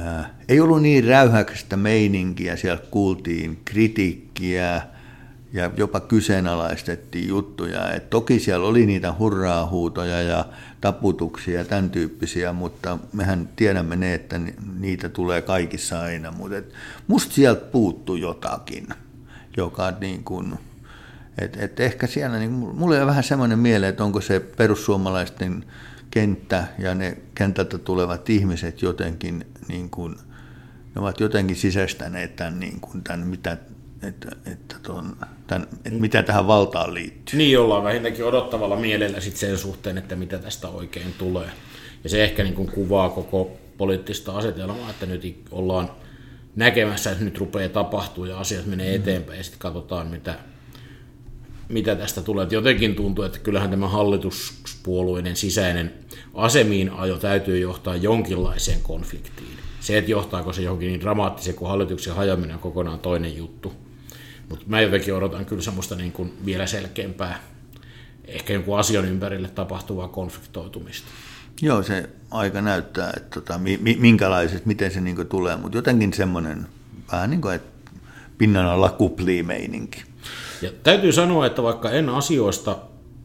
Äh, 0.00 0.30
ei 0.48 0.60
ollut 0.60 0.82
niin 0.82 1.04
räyhäkästä 1.04 1.76
meininkiä, 1.76 2.56
siellä 2.56 2.82
kuultiin 2.90 3.60
kritiikkiä 3.64 4.82
ja 5.52 5.70
jopa 5.76 6.00
kyseenalaistettiin 6.00 7.28
juttuja. 7.28 7.94
Et 7.94 8.10
toki 8.10 8.40
siellä 8.40 8.66
oli 8.66 8.86
niitä 8.86 9.14
hurraa-huutoja 9.18 10.22
ja 10.22 10.44
taputuksia 10.80 11.58
ja 11.58 11.64
tämän 11.64 11.90
tyyppisiä, 11.90 12.52
mutta 12.52 12.98
mehän 13.12 13.48
tiedämme 13.56 13.96
ne, 13.96 14.14
että 14.14 14.40
niitä 14.78 15.08
tulee 15.08 15.42
kaikissa 15.42 16.00
aina. 16.00 16.30
Mutta 16.32 16.76
musta 17.06 17.34
sieltä 17.34 17.64
puuttuu 17.64 18.16
jotakin, 18.16 18.88
joka 19.56 19.92
niin 20.00 20.24
kuin, 20.24 20.58
et, 21.38 21.56
et 21.56 21.80
ehkä 21.80 22.06
siellä, 22.06 22.38
niin 22.38 22.52
mulla 22.52 23.00
on 23.00 23.06
vähän 23.06 23.24
semmoinen 23.24 23.58
mieleen, 23.58 23.90
että 23.90 24.04
onko 24.04 24.20
se 24.20 24.40
perussuomalaisten 24.40 25.64
kenttä 26.10 26.66
ja 26.78 26.94
ne 26.94 27.16
kentältä 27.34 27.78
tulevat 27.78 28.30
ihmiset 28.30 28.82
jotenkin, 28.82 29.46
niin 29.68 29.90
kuin, 29.90 30.16
ne 30.94 31.00
ovat 31.00 31.20
jotenkin 31.20 31.56
sisäistäneet 31.56 32.36
tämän, 32.36 32.60
niin 32.60 32.80
kuin, 32.80 33.02
tämän 33.02 33.26
mitä, 33.26 33.56
että, 34.02 34.28
että 34.52 34.76
ton, 34.82 35.16
tämän, 35.46 35.68
että 35.84 36.00
mitä 36.00 36.22
tähän 36.22 36.46
valtaan 36.46 36.94
liittyy. 36.94 37.38
Niin, 37.38 37.58
ollaan 37.58 37.84
vähintäänkin 37.84 38.24
odottavalla 38.24 38.76
mielellä 38.76 39.20
sit 39.20 39.36
sen 39.36 39.58
suhteen, 39.58 39.98
että 39.98 40.16
mitä 40.16 40.38
tästä 40.38 40.68
oikein 40.68 41.14
tulee. 41.18 41.50
Ja 42.04 42.10
se 42.10 42.24
ehkä 42.24 42.42
niin 42.42 42.54
kuin 42.54 42.70
kuvaa 42.70 43.08
koko 43.08 43.50
poliittista 43.78 44.32
asetelmaa, 44.32 44.90
että 44.90 45.06
nyt 45.06 45.36
ollaan 45.50 45.90
näkemässä, 46.56 47.10
että 47.10 47.24
nyt 47.24 47.38
rupeaa 47.38 47.68
tapahtua 47.68 48.28
ja 48.28 48.38
asiat 48.38 48.66
menee 48.66 48.86
mm-hmm. 48.86 49.02
eteenpäin 49.02 49.38
ja 49.38 49.44
sitten 49.44 49.60
katsotaan, 49.60 50.06
mitä, 50.06 50.38
mitä 51.68 51.96
tästä 51.96 52.22
tulee. 52.22 52.46
Jotenkin 52.50 52.94
tuntuu, 52.94 53.24
että 53.24 53.38
kyllähän 53.38 53.70
tämä 53.70 53.88
hallituspuolueiden 53.88 55.36
sisäinen 55.36 55.94
asemiin 56.34 56.90
ajo 56.90 57.16
täytyy 57.16 57.58
johtaa 57.58 57.96
jonkinlaiseen 57.96 58.80
konfliktiin. 58.82 59.56
Se, 59.80 59.98
että 59.98 60.10
johtaako 60.10 60.52
se 60.52 60.62
johonkin 60.62 60.88
niin 60.88 61.00
dramaattiseen 61.00 61.56
kuin 61.56 61.68
hallituksen 61.68 62.14
hajoaminen 62.14 62.54
on 62.54 62.60
kokonaan 62.60 62.98
toinen 62.98 63.36
juttu. 63.36 63.72
Mutta 64.48 64.64
mä 64.68 64.80
jotenkin 64.80 65.14
odotan 65.14 65.46
kyllä 65.46 65.62
semmoista 65.62 65.94
niin 65.94 66.12
kuin 66.12 66.32
vielä 66.44 66.66
selkeämpää, 66.66 67.40
ehkä 68.24 68.52
jonkun 68.52 68.78
asian 68.78 69.04
ympärille 69.04 69.48
tapahtuvaa 69.48 70.08
konfliktoitumista. 70.08 71.08
Joo, 71.62 71.82
se 71.82 72.10
aika 72.30 72.60
näyttää, 72.60 73.12
että 73.16 73.40
tota, 73.40 73.58
mi, 73.58 73.78
minkälaiset, 73.98 74.66
miten 74.66 74.90
se 74.90 75.00
niin 75.00 75.26
tulee, 75.26 75.56
mutta 75.56 75.78
jotenkin 75.78 76.12
semmoinen 76.12 76.66
vähän 77.12 77.30
niin 77.30 77.40
kuin, 77.40 77.54
että 77.54 77.90
pinnan 78.38 78.66
alla 78.66 78.90
kuplii 78.90 79.42
meininki. 79.42 80.02
Ja 80.62 80.70
täytyy 80.82 81.12
sanoa, 81.12 81.46
että 81.46 81.62
vaikka 81.62 81.90
en 81.90 82.08
asioista 82.08 82.78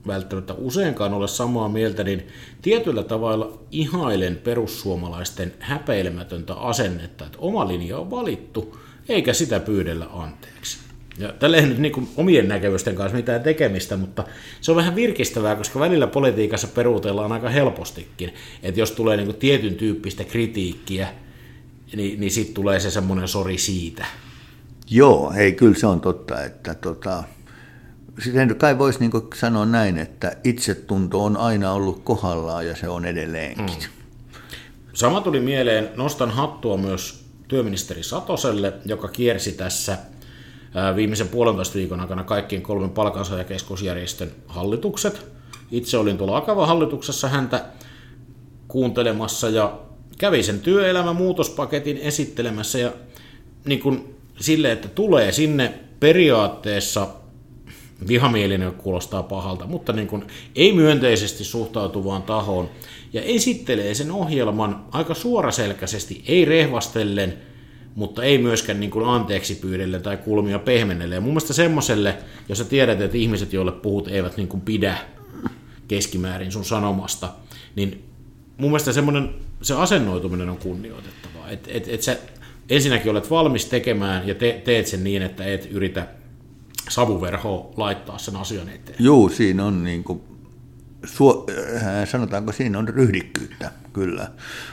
välttämättä 0.07 0.53
useinkaan 0.53 1.13
ole 1.13 1.27
samaa 1.27 1.69
mieltä, 1.69 2.03
niin 2.03 2.27
tietyllä 2.61 3.03
tavalla 3.03 3.59
ihailen 3.71 4.37
perussuomalaisten 4.43 5.53
häpeilemätöntä 5.59 6.53
asennetta, 6.53 7.25
että 7.25 7.37
oma 7.41 7.67
linja 7.67 7.97
on 7.97 8.11
valittu, 8.11 8.77
eikä 9.09 9.33
sitä 9.33 9.59
pyydellä 9.59 10.07
anteeksi. 10.13 10.77
Ja 11.17 11.33
tällä 11.39 11.57
ei 11.57 11.65
nyt 11.65 11.77
niin 11.77 12.09
omien 12.17 12.47
näkemysten 12.47 12.95
kanssa 12.95 13.17
mitään 13.17 13.43
tekemistä, 13.43 13.97
mutta 13.97 14.23
se 14.61 14.71
on 14.71 14.77
vähän 14.77 14.95
virkistävää, 14.95 15.55
koska 15.55 15.79
välillä 15.79 16.07
politiikassa 16.07 16.67
peruutellaan 16.67 17.31
aika 17.31 17.49
helpostikin. 17.49 18.33
Että 18.63 18.79
jos 18.79 18.91
tulee 18.91 19.17
niin 19.17 19.35
tietyn 19.35 19.75
tyyppistä 19.75 20.23
kritiikkiä, 20.23 21.07
niin, 21.95 22.19
niin 22.19 22.31
sitten 22.31 22.53
tulee 22.53 22.79
se 22.79 22.91
semmoinen 22.91 23.27
sori 23.27 23.57
siitä. 23.57 24.05
Joo, 24.89 25.33
ei, 25.37 25.53
kyllä 25.53 25.75
se 25.75 25.87
on 25.87 26.01
totta, 26.01 26.43
että 26.43 26.75
tota, 26.75 27.23
sitten 28.23 28.55
kai 28.55 28.77
voisi 28.77 28.99
niin 28.99 29.11
sanoa 29.33 29.65
näin, 29.65 29.97
että 29.97 30.37
itsetunto 30.43 31.25
on 31.25 31.37
aina 31.37 31.71
ollut 31.71 32.01
kohdallaan 32.03 32.67
ja 32.67 32.75
se 32.75 32.89
on 32.89 33.05
edelleenkin. 33.05 33.65
Mm. 33.65 33.97
Sama 34.93 35.21
tuli 35.21 35.39
mieleen, 35.39 35.89
nostan 35.95 36.31
hattua 36.31 36.77
myös 36.77 37.25
työministeri 37.47 38.03
Satoselle, 38.03 38.73
joka 38.85 39.07
kiersi 39.07 39.51
tässä 39.51 39.97
viimeisen 40.95 41.27
puolentoista 41.27 41.75
viikon 41.75 41.99
aikana 41.99 42.23
kaikkien 42.23 42.61
kolmen 42.61 42.89
palkansaajakeskusjärjestön 42.89 44.31
hallitukset. 44.47 45.25
Itse 45.71 45.97
olin 45.97 46.17
tuolla 46.17 46.37
Akava 46.37 46.65
hallituksessa 46.65 47.27
häntä 47.27 47.65
kuuntelemassa 48.67 49.49
ja 49.49 49.79
kävi 50.17 50.43
sen 50.43 50.59
työelämän 50.59 51.15
muutospaketin 51.15 51.97
esittelemässä 51.97 52.79
ja 52.79 52.91
niin 53.65 53.79
kuin 53.79 54.15
sille, 54.39 54.71
että 54.71 54.87
tulee 54.87 55.31
sinne 55.31 55.73
periaatteessa 55.99 57.07
vihamielinen 58.07 58.73
kuulostaa 58.73 59.23
pahalta, 59.23 59.67
mutta 59.67 59.93
niin 59.93 60.07
kuin 60.07 60.23
ei 60.55 60.73
myönteisesti 60.73 61.43
suhtautuvaan 61.43 62.23
tahoon 62.23 62.69
ja 63.13 63.21
esittelee 63.21 63.93
sen 63.93 64.11
ohjelman 64.11 64.85
aika 64.91 65.13
suoraselkäisesti, 65.13 66.23
ei 66.27 66.45
rehvastellen, 66.45 67.37
mutta 67.95 68.23
ei 68.23 68.37
myöskään 68.37 68.79
niin 68.79 68.91
kuin 68.91 69.05
anteeksi 69.05 69.55
pyydellen 69.55 70.01
tai 70.01 70.17
kulmia 70.17 70.59
pehmennelle. 70.59 71.15
Ja 71.15 71.21
mun 71.21 71.29
mielestä 71.29 71.53
semmoiselle, 71.53 72.17
jos 72.49 72.57
sä 72.57 72.65
tiedät, 72.65 73.01
että 73.01 73.17
ihmiset, 73.17 73.53
joille 73.53 73.71
puhut, 73.71 74.07
eivät 74.07 74.37
niin 74.37 74.47
kuin 74.47 74.61
pidä 74.61 74.97
keskimäärin 75.87 76.51
sun 76.51 76.65
sanomasta, 76.65 77.29
niin 77.75 78.03
mun 78.57 78.69
mielestä 78.69 78.93
semmoinen, 78.93 79.29
se 79.61 79.73
asennoituminen 79.73 80.49
on 80.49 80.57
kunnioitettavaa. 80.57 81.49
Että 81.49 81.69
et, 81.73 81.87
et 81.87 82.01
sä 82.01 82.17
ensinnäkin 82.69 83.11
olet 83.11 83.29
valmis 83.29 83.65
tekemään 83.65 84.27
ja 84.27 84.35
te, 84.35 84.61
teet 84.65 84.87
sen 84.87 85.03
niin, 85.03 85.21
että 85.21 85.45
et 85.45 85.67
yritä 85.71 86.07
savuverhoa 86.89 87.73
laittaa 87.77 88.17
sen 88.17 88.35
asian 88.35 88.69
eteen. 88.69 88.97
Joo, 88.99 89.29
siinä 89.29 89.65
on 89.65 89.83
niin 89.83 90.03
kuin, 90.03 90.21
suo, 91.05 91.45
äh, 91.75 92.09
sanotaanko 92.09 92.51
siinä 92.51 92.79
on 92.79 92.87
ryhdikkyyttä, 92.87 93.71
kyllä. 93.93 94.31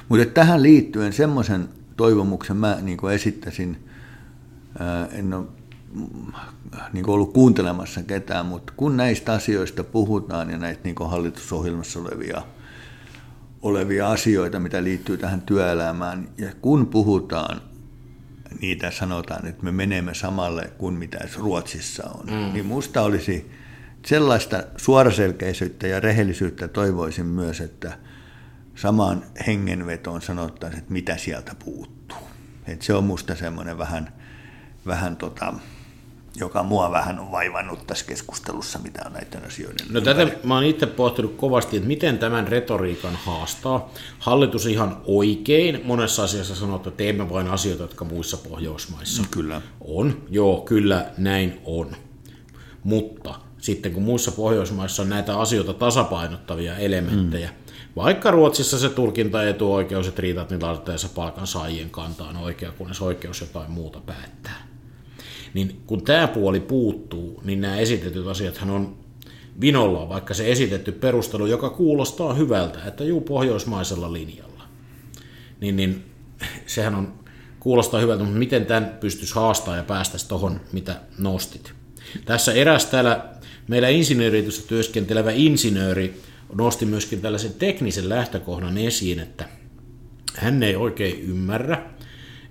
Mutta 0.08 0.26
tähän 0.26 0.62
liittyen 0.62 1.12
semmoisen 1.12 1.68
toivomuksen 1.98 2.56
mä 2.56 2.78
niin 2.80 2.98
kuin 2.98 3.14
esittäisin, 3.14 3.88
en 5.12 5.34
ole 5.34 5.46
niin 6.92 7.04
kuin 7.04 7.14
ollut 7.14 7.32
kuuntelemassa 7.32 8.02
ketään, 8.02 8.46
mutta 8.46 8.72
kun 8.76 8.96
näistä 8.96 9.32
asioista 9.32 9.84
puhutaan 9.84 10.50
ja 10.50 10.58
näistä 10.58 10.84
niin 10.84 10.94
kuin 10.94 11.10
hallitusohjelmassa 11.10 12.00
olevia, 12.00 12.42
olevia 13.62 14.10
asioita, 14.10 14.60
mitä 14.60 14.84
liittyy 14.84 15.16
tähän 15.16 15.40
työelämään, 15.40 16.28
ja 16.38 16.48
kun 16.62 16.86
puhutaan 16.86 17.60
niitä 18.60 18.90
sanotaan, 18.90 19.46
että 19.46 19.64
me 19.64 19.72
menemme 19.72 20.14
samalle 20.14 20.70
kuin 20.78 20.94
mitä 20.94 21.18
Ruotsissa 21.38 22.10
on, 22.10 22.26
mm. 22.26 22.52
niin 22.52 22.66
musta 22.66 23.02
olisi 23.02 23.50
sellaista 24.06 24.62
suoraselkeisyyttä 24.76 25.86
ja 25.86 26.00
rehellisyyttä 26.00 26.68
toivoisin 26.68 27.26
myös, 27.26 27.60
että 27.60 27.98
samaan 28.80 29.24
hengenvetoon 29.46 30.22
sanottaisiin, 30.22 30.78
että 30.78 30.92
mitä 30.92 31.16
sieltä 31.16 31.54
puuttuu. 31.64 32.18
Et 32.66 32.82
se 32.82 32.94
on 32.94 33.04
musta 33.04 33.34
semmoinen 33.34 33.78
vähän, 33.78 34.12
vähän 34.86 35.16
tota, 35.16 35.54
joka 36.36 36.62
mua 36.62 36.90
vähän 36.90 37.18
on 37.18 37.32
vaivannut 37.32 37.86
tässä 37.86 38.06
keskustelussa, 38.06 38.78
mitä 38.78 39.02
on 39.06 39.12
näiden 39.12 39.46
asioiden. 39.46 39.86
No 39.90 40.00
tätä 40.00 40.26
mä 40.44 40.54
oon 40.54 40.64
itse 40.64 40.86
pohtinut 40.86 41.36
kovasti, 41.36 41.76
että 41.76 41.88
miten 41.88 42.18
tämän 42.18 42.48
retoriikan 42.48 43.18
haastaa. 43.24 43.90
Hallitus 44.18 44.66
ihan 44.66 44.96
oikein 45.04 45.80
monessa 45.84 46.24
asiassa 46.24 46.54
sanoo, 46.54 46.76
että 46.76 46.90
teemme 46.90 47.30
vain 47.30 47.48
asioita, 47.48 47.82
jotka 47.82 48.04
muissa 48.04 48.36
Pohjoismaissa 48.36 49.22
kyllä. 49.30 49.60
on. 49.80 50.22
Joo, 50.30 50.60
kyllä 50.60 51.10
näin 51.18 51.60
on. 51.64 51.96
Mutta 52.84 53.34
sitten 53.58 53.92
kun 53.92 54.02
muissa 54.02 54.32
Pohjoismaissa 54.32 55.02
on 55.02 55.08
näitä 55.08 55.38
asioita 55.38 55.74
tasapainottavia 55.74 56.76
elementtejä, 56.76 57.48
mm. 57.48 57.67
Vaikka 57.98 58.30
Ruotsissa 58.30 58.78
se 58.78 58.88
tulkinta 58.88 59.48
etuoikeus, 59.48 60.08
että 60.08 60.22
riitat 60.22 60.50
niin 60.50 60.60
palkan 60.60 60.94
palkansaajien 61.14 61.90
kantaan 61.90 62.36
oikea, 62.36 62.72
kunnes 62.72 63.02
oikeus 63.02 63.40
jotain 63.40 63.70
muuta 63.70 64.00
päättää 64.00 64.68
niin 65.54 65.82
kun 65.86 66.04
tämä 66.04 66.28
puoli 66.28 66.60
puuttuu, 66.60 67.40
niin 67.44 67.60
nämä 67.60 67.76
esitetyt 67.76 68.26
asiathan 68.26 68.70
on 68.70 68.96
vinolla, 69.60 70.08
vaikka 70.08 70.34
se 70.34 70.50
esitetty 70.50 70.92
perustelu, 70.92 71.46
joka 71.46 71.70
kuulostaa 71.70 72.34
hyvältä, 72.34 72.78
että 72.86 73.04
juu 73.04 73.20
pohjoismaisella 73.20 74.12
linjalla. 74.12 74.64
Niin, 75.60 75.76
niin 75.76 76.04
sehän 76.66 76.94
on, 76.94 77.14
kuulostaa 77.60 78.00
hyvältä, 78.00 78.24
mutta 78.24 78.38
miten 78.38 78.66
tämän 78.66 78.96
pystyisi 79.00 79.34
haastaa 79.34 79.76
ja 79.76 79.82
päästä 79.82 80.18
tuohon, 80.28 80.60
mitä 80.72 81.00
nostit. 81.18 81.72
Tässä 82.24 82.52
eräs 82.52 82.86
täällä 82.86 83.24
meillä 83.68 83.88
insinöörityssä 83.88 84.68
työskentelevä 84.68 85.30
insinööri 85.30 86.20
nosti 86.54 86.86
myöskin 86.86 87.20
tällaisen 87.20 87.54
teknisen 87.54 88.08
lähtökohdan 88.08 88.78
esiin, 88.78 89.20
että 89.20 89.48
hän 90.34 90.62
ei 90.62 90.76
oikein 90.76 91.20
ymmärrä, 91.20 91.82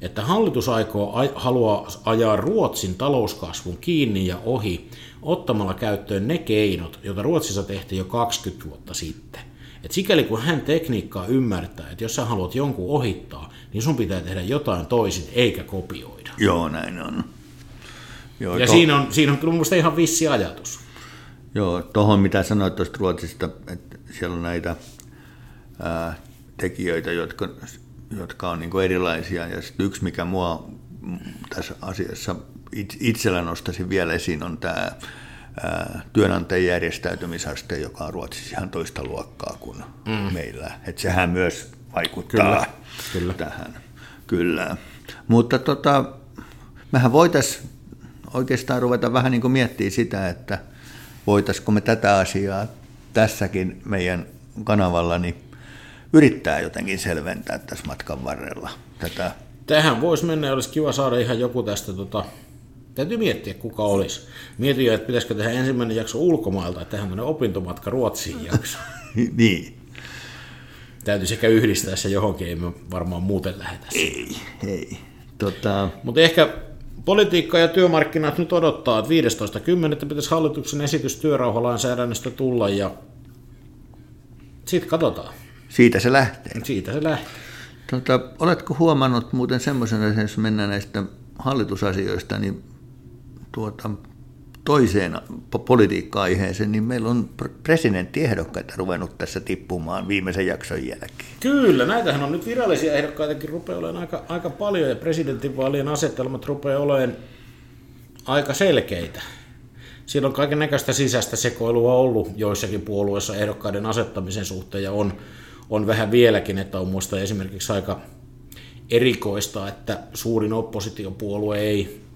että 0.02 0.22
hallitus 0.22 0.70
aikoo 0.70 1.32
haluaa 1.36 1.88
ajaa 2.06 2.36
Ruotsin 2.36 2.96
talouskasvun 2.96 3.78
kiinni 3.78 4.28
ja 4.28 4.38
ohi 4.46 4.90
ottamalla 5.22 5.74
käyttöön 5.74 6.28
ne 6.28 6.38
keinot, 6.38 7.00
joita 7.04 7.22
Ruotsissa 7.22 7.64
tehtiin 7.64 8.00
jo 8.00 8.06
20 8.06 8.66
vuotta 8.66 8.94
sitten. 8.94 9.42
Et 9.84 9.92
sikäli 9.92 10.24
kun 10.24 10.42
hän 10.42 10.62
tekniikkaa 10.62 11.26
ymmärtää, 11.26 11.90
että 11.92 12.04
jos 12.04 12.16
sä 12.16 12.26
haluat 12.26 12.56
jonkun 12.56 12.90
ohittaa, 12.90 13.54
niin 13.74 13.82
sun 13.82 13.96
pitää 13.96 14.22
tehdä 14.22 14.42
jotain 14.42 14.86
toisin 14.86 15.26
eikä 15.34 15.64
kopioida. 15.64 16.32
Joo, 16.38 16.70
näin 16.70 17.02
on. 17.02 17.24
Joo, 18.40 18.58
ja 18.58 18.66
to... 18.66 18.72
siinä, 18.72 18.96
on, 18.96 19.14
siinä 19.14 19.32
on 19.32 19.38
kyllä 19.38 19.54
mun 19.54 19.66
ihan 19.78 19.96
vissi 19.96 20.28
ajatus. 20.28 20.80
Joo, 21.58 21.82
tuohon 21.82 22.20
mitä 22.20 22.44
sanoit 22.44 22.76
tuosta 22.76 22.98
Ruotsista, 23.00 23.50
että 23.68 23.98
siellä 24.12 24.36
on 24.36 24.44
näitä 24.44 24.76
ää, 25.82 26.16
tekijöitä, 26.58 27.12
jotka 27.12 27.50
jotka 28.18 28.50
on 28.50 28.60
niin 28.60 28.82
erilaisia. 28.84 29.48
Ja 29.48 29.62
sitten 29.62 29.86
yksi, 29.86 30.04
mikä 30.04 30.26
mua 30.26 30.70
tässä 31.56 31.76
asiassa 31.82 32.36
itsellä 33.00 33.42
nostaisin 33.42 33.90
vielä 33.90 34.14
esiin, 34.14 34.44
on 34.44 34.58
tämä 34.58 34.92
työnantajien 36.14 36.70
järjestäytymisaste, 36.70 37.80
joka 37.80 38.04
on 38.04 38.14
Ruotsissa 38.14 38.56
ihan 38.58 38.70
toista 38.70 39.04
luokkaa 39.04 39.58
kuin 39.60 39.78
mm. 40.06 40.34
meillä. 40.34 40.72
Että 40.88 41.02
sehän 41.02 41.30
myös 41.30 41.72
vaikuttaa 41.96 42.40
kyllä, 42.40 42.66
kyllä. 43.14 43.34
tähän. 43.34 43.78
Kyllä. 44.28 44.78
Mutta 45.28 45.60
tota, 45.60 46.06
mehän 46.92 47.12
voitaisiin 47.12 47.70
oikeastaan 48.34 48.82
ruveta 48.82 49.14
vähän 49.14 49.32
niin 49.32 49.42
kuin 49.42 49.52
miettiä 49.52 49.90
sitä, 49.90 50.30
että 50.30 50.60
voitaisiko 51.28 51.72
me 51.72 51.82
tätä 51.82 52.18
asiaa 52.18 52.68
tässäkin 53.14 53.82
meidän 53.86 54.26
kanavalla 54.64 55.20
niin 55.20 55.36
yrittää 56.14 56.60
jotenkin 56.60 57.00
selventää 57.00 57.60
tässä 57.60 57.86
matkan 57.88 58.24
varrella 58.24 58.70
tätä. 59.00 59.32
Tähän 59.66 60.02
voisi 60.02 60.26
mennä, 60.26 60.54
olisi 60.54 60.70
kiva 60.70 60.92
saada 60.92 61.20
ihan 61.20 61.40
joku 61.40 61.64
tästä, 61.64 61.94
tota, 61.94 62.26
täytyy 62.96 63.18
miettiä 63.18 63.54
kuka 63.54 63.84
olisi. 63.84 64.28
Mietin 64.58 64.86
jo, 64.86 64.94
että 64.94 65.08
pitäisikö 65.08 65.36
tehdä 65.36 65.52
ensimmäinen 65.52 65.98
jakso 65.98 66.20
ulkomailta, 66.20 66.82
että 66.82 66.98
tehdään 66.98 67.20
opintomatka 67.20 67.90
Ruotsiin 67.90 68.46
jakso. 68.46 68.78
niin. 69.38 69.78
Täytyy 71.04 71.28
sekä 71.28 71.48
yhdistää 71.48 71.96
se 71.96 72.10
johonkin, 72.10 72.48
ei 72.48 72.56
me 72.56 72.72
varmaan 72.92 73.24
muuten 73.24 73.60
lähetä 73.60 73.88
Ei, 73.96 74.36
ei. 74.68 74.98
Tota... 75.38 75.90
Mutta 76.04 76.22
ehkä 76.22 76.54
politiikka 77.08 77.60
ja 77.60 77.68
työmarkkinat 77.68 78.38
nyt 78.38 78.54
odottaa, 78.54 79.00
että 79.00 79.10
15.10. 79.10 80.06
pitäisi 80.06 80.32
hallituksen 80.32 80.82
esitys 80.82 81.16
työrauhalainsäädännöstä 81.16 82.30
tulla 82.30 82.70
ja 82.70 82.92
sitten 84.66 84.90
katsotaan. 84.90 85.34
Siitä 85.70 86.00
se 86.00 86.12
lähtee. 86.12 86.52
Siitä 86.64 86.94
se 86.94 87.04
lähtee. 87.04 87.34
Tota, 87.92 88.20
oletko 88.40 88.76
huomannut 88.80 89.34
muuten 89.34 89.60
semmoisen, 89.60 90.22
jos 90.22 90.38
mennään 90.38 90.70
näistä 90.70 91.04
hallitusasioista, 91.40 92.40
niin 92.40 92.64
tuota, 93.52 93.90
toiseen 94.68 95.14
po- 95.56 95.60
politiikka-aiheeseen, 95.60 96.72
niin 96.72 96.84
meillä 96.84 97.10
on 97.10 97.30
pr- 97.42 97.50
presidenttiehdokkaita 97.64 98.74
ruvennut 98.78 99.18
tässä 99.18 99.40
tippumaan 99.40 100.08
viimeisen 100.08 100.48
jakson 100.48 100.88
jälkeen. 100.88 101.30
Kyllä, 101.40 101.86
näitähän 101.86 102.24
on 102.24 102.32
nyt 102.32 102.46
virallisia 102.46 102.94
ehdokkaitakin 102.94 103.50
rupeaa 103.50 103.80
olemaan 103.80 104.02
aika, 104.02 104.26
aika 104.30 104.50
paljon 104.50 104.90
ja 104.90 104.96
presidentinvaalien 104.96 105.88
asetelmat 105.88 106.46
rupeaa 106.46 106.80
olemaan 106.80 107.18
aika 108.26 108.54
selkeitä. 108.54 109.22
Siellä 110.06 110.28
on 110.28 110.34
kaiken 110.34 110.60
näköistä 110.60 110.94
sisäistä 110.94 111.36
sekoilua 111.36 111.94
ollut 111.94 112.32
joissakin 112.36 112.82
puolueissa 112.82 113.36
ehdokkaiden 113.36 113.86
asettamisen 113.86 114.46
suhteen 114.46 114.84
ja 114.84 114.92
on, 114.92 115.14
on 115.70 115.88
vähän 115.88 116.12
vieläkin, 116.12 116.58
että 116.58 116.80
on 116.80 116.88
muista 116.88 117.20
esimerkiksi 117.20 117.74
aika 117.74 118.02
erikoista, 118.92 119.68
että 119.68 120.00
suurin 120.14 120.54
oppositiopuolue 120.54 121.60
ei 121.60 122.07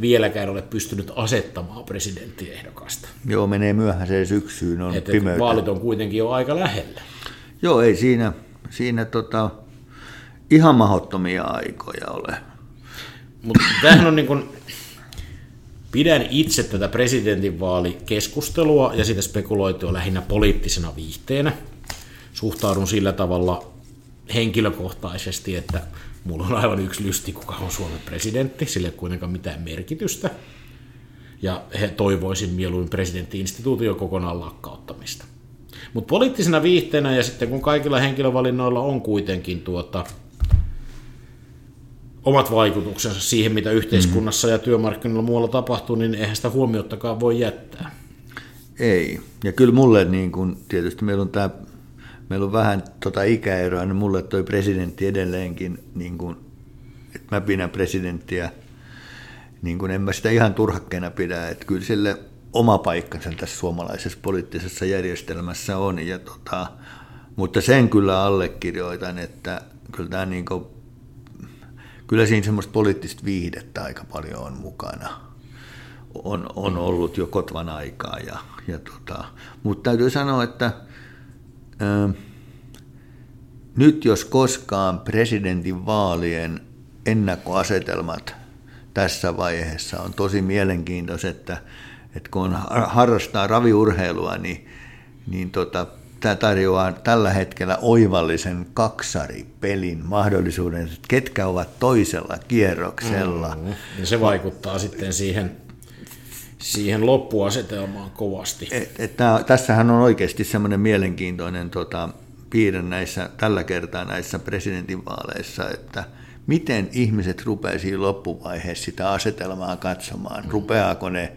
vieläkään 0.00 0.48
ole 0.48 0.62
pystynyt 0.62 1.12
asettamaan 1.16 1.84
presidenttiehdokasta. 1.84 3.08
Joo, 3.26 3.46
menee 3.46 3.72
myöhäiseen 3.72 4.26
syksyyn, 4.26 4.82
on 4.82 4.94
Että 4.94 5.12
pimeyttä. 5.12 5.40
vaalit 5.40 5.68
on 5.68 5.80
kuitenkin 5.80 6.18
jo 6.18 6.30
aika 6.30 6.60
lähellä. 6.60 7.00
Joo, 7.62 7.80
ei 7.80 7.96
siinä, 7.96 8.32
siinä 8.70 9.04
tota, 9.04 9.50
ihan 10.50 10.74
mahdottomia 10.74 11.42
aikoja 11.42 12.06
ole. 12.10 12.36
Mutta 13.42 13.64
tämähän 13.82 14.06
on 14.06 14.16
niin 14.16 14.26
kuin, 14.26 14.48
pidän 15.92 16.26
itse 16.30 16.62
tätä 16.62 16.88
presidentinvaalikeskustelua 16.88 18.94
ja 18.94 19.04
sitä 19.04 19.22
spekuloitua 19.22 19.92
lähinnä 19.92 20.22
poliittisena 20.22 20.96
viihteenä. 20.96 21.52
Suhtaudun 22.32 22.88
sillä 22.88 23.12
tavalla 23.12 23.70
henkilökohtaisesti, 24.34 25.56
että 25.56 25.82
mulla 26.24 26.46
on 26.46 26.54
aivan 26.54 26.80
yksi 26.80 27.04
lysti, 27.04 27.32
kuka 27.32 27.54
on 27.54 27.70
Suomen 27.70 28.00
presidentti, 28.04 28.66
sillä 28.66 28.88
ei 28.88 28.94
kuitenkaan 28.96 29.32
mitään 29.32 29.62
merkitystä. 29.62 30.30
Ja 31.42 31.62
he 31.80 31.88
toivoisin 31.88 32.50
mieluummin 32.50 32.90
presidenttiinstituution 32.90 33.96
kokonaan 33.96 34.40
lakkauttamista. 34.40 35.24
Mutta 35.94 36.08
poliittisena 36.08 36.62
viihteenä 36.62 37.16
ja 37.16 37.22
sitten 37.22 37.48
kun 37.48 37.62
kaikilla 37.62 37.98
henkilövalinnoilla 37.98 38.80
on 38.80 39.00
kuitenkin 39.00 39.60
tuota, 39.60 40.04
omat 42.24 42.50
vaikutuksensa 42.50 43.20
siihen, 43.20 43.52
mitä 43.52 43.70
yhteiskunnassa 43.70 44.48
ja 44.48 44.58
työmarkkinoilla 44.58 45.22
muualla 45.22 45.48
tapahtuu, 45.48 45.96
niin 45.96 46.14
eihän 46.14 46.36
sitä 46.36 46.50
huomiottakaan 46.50 47.20
voi 47.20 47.40
jättää. 47.40 47.90
Ei. 48.80 49.20
Ja 49.44 49.52
kyllä 49.52 49.74
mulle, 49.74 50.04
niin 50.04 50.32
kun, 50.32 50.56
tietysti 50.68 51.04
meillä 51.04 51.22
on, 51.22 51.28
tää, 51.28 51.50
meillä 52.30 52.46
on 52.46 52.52
vähän 52.52 52.82
tota 53.02 53.22
ikäeroa, 53.22 53.84
niin 53.84 53.96
mulle 53.96 54.22
toi 54.22 54.42
presidentti 54.42 55.06
edelleenkin, 55.06 55.84
niin 55.94 56.18
kun, 56.18 56.40
että 57.14 57.36
mä 57.36 57.40
pidän 57.40 57.70
presidenttiä, 57.70 58.52
niin 59.62 59.78
kun 59.78 59.90
en 59.90 60.02
mä 60.02 60.12
sitä 60.12 60.30
ihan 60.30 60.54
turhakkeena 60.54 61.10
pidä, 61.10 61.48
että 61.48 61.64
kyllä 61.64 61.84
sille 61.84 62.18
oma 62.52 62.78
paikkansa 62.78 63.30
tässä 63.36 63.58
suomalaisessa 63.58 64.18
poliittisessa 64.22 64.84
järjestelmässä 64.84 65.78
on. 65.78 65.98
Ja 65.98 66.18
tota, 66.18 66.66
mutta 67.36 67.60
sen 67.60 67.88
kyllä 67.88 68.22
allekirjoitan, 68.22 69.18
että 69.18 69.60
kyllä, 69.92 70.10
tämä 70.10 70.26
niin 70.26 70.44
kuin, 70.44 70.64
kyllä 72.06 72.26
siinä 72.26 72.44
semmoista 72.44 72.72
poliittista 72.72 73.24
viihdettä 73.24 73.82
aika 73.82 74.04
paljon 74.12 74.42
on 74.42 74.52
mukana. 74.52 75.20
On, 76.24 76.46
on 76.56 76.76
ollut 76.76 77.16
jo 77.16 77.26
kotvan 77.26 77.68
aikaa. 77.68 78.18
Ja, 78.26 78.38
ja 78.68 78.78
tota, 78.78 79.24
mutta 79.62 79.90
täytyy 79.90 80.10
sanoa, 80.10 80.44
että 80.44 80.72
nyt 83.76 84.04
jos 84.04 84.24
koskaan 84.24 85.00
presidentin 85.00 85.86
vaalien 85.86 86.60
ennakkoasetelmat 87.06 88.34
tässä 88.94 89.36
vaiheessa 89.36 90.00
on 90.00 90.14
tosi 90.14 90.42
mielenkiintoiset, 90.42 91.36
että, 91.36 91.62
että 92.16 92.28
kun 92.30 92.56
harrastaa 92.86 93.46
raviurheilua, 93.46 94.36
niin, 94.36 94.68
niin 95.26 95.50
tota, 95.50 95.86
tämä 96.20 96.36
tarjoaa 96.36 96.92
tällä 96.92 97.30
hetkellä 97.32 97.78
oivallisen 97.82 98.66
kaksaripelin 98.74 100.06
mahdollisuuden, 100.06 100.82
että 100.82 100.98
ketkä 101.08 101.46
ovat 101.46 101.78
toisella 101.78 102.38
kierroksella. 102.48 103.56
Mm, 103.62 103.74
ja 103.98 104.06
se 104.06 104.20
vaikuttaa 104.20 104.78
sitten 104.78 105.12
siihen, 105.12 105.56
siihen 106.60 107.06
loppuasetelmaan 107.06 108.10
kovasti. 108.10 108.68
Et, 108.70 109.00
et 109.00 109.16
tää, 109.16 109.42
tässähän 109.44 109.90
on 109.90 110.00
oikeasti 110.00 110.44
semmoinen 110.44 110.80
mielenkiintoinen 110.80 111.70
tota, 111.70 112.08
piirre 112.50 112.82
näissä, 112.82 113.30
tällä 113.36 113.64
kertaa 113.64 114.04
näissä 114.04 114.38
presidentinvaaleissa, 114.38 115.70
että 115.70 116.04
miten 116.46 116.88
ihmiset 116.92 117.42
rupeaa 117.44 117.78
siinä 117.78 118.02
loppuvaiheessa 118.02 118.84
sitä 118.84 119.10
asetelmaa 119.10 119.76
katsomaan. 119.76 120.44
Rupeaako 120.48 121.08
ne 121.08 121.32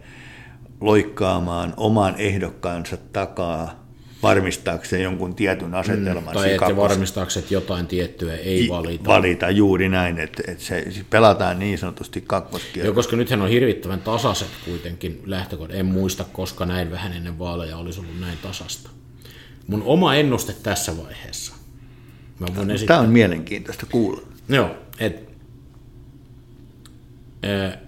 loikkaamaan 0.81 1.73
oman 1.77 2.15
ehdokkaansa 2.17 2.97
takaa 2.97 3.82
varmistaakseen 4.23 5.03
jonkun 5.03 5.35
tietyn 5.35 5.73
asetelman. 5.73 6.23
Mm, 6.23 6.33
tai 6.33 6.53
että 6.53 6.75
varmistaakseen, 6.75 7.41
että 7.41 7.53
jotain 7.53 7.87
tiettyä 7.87 8.35
ei 8.35 8.67
valita. 8.69 9.05
Valita 9.05 9.49
juuri 9.49 9.89
näin, 9.89 10.19
että, 10.19 10.43
että 10.47 10.63
se 10.63 10.85
pelataan 11.09 11.59
niin 11.59 11.77
sanotusti 11.77 12.21
kakkoskierros. 12.21 12.85
Joo, 12.85 12.95
koska 12.95 13.15
nythän 13.15 13.41
on 13.41 13.49
hirvittävän 13.49 14.01
tasaiset 14.01 14.47
kuitenkin 14.65 15.21
lähtökohdat. 15.25 15.77
En 15.77 15.85
muista, 15.85 16.25
koska 16.33 16.65
näin 16.65 16.91
vähän 16.91 17.13
ennen 17.13 17.39
vaaleja 17.39 17.77
olisi 17.77 17.99
ollut 17.99 18.19
näin 18.19 18.37
tasasta. 18.41 18.89
Mun 19.67 19.83
oma 19.85 20.15
ennuste 20.15 20.53
tässä 20.63 20.97
vaiheessa. 20.97 21.53
Mä 22.39 22.47
voin 22.47 22.53
Tämä 22.67 22.73
esittää. 22.73 22.99
on 22.99 23.09
mielenkiintoista 23.09 23.85
kuulla. 23.85 24.21
Joo, 24.49 24.75
että 24.99 25.33
et, 27.43 27.82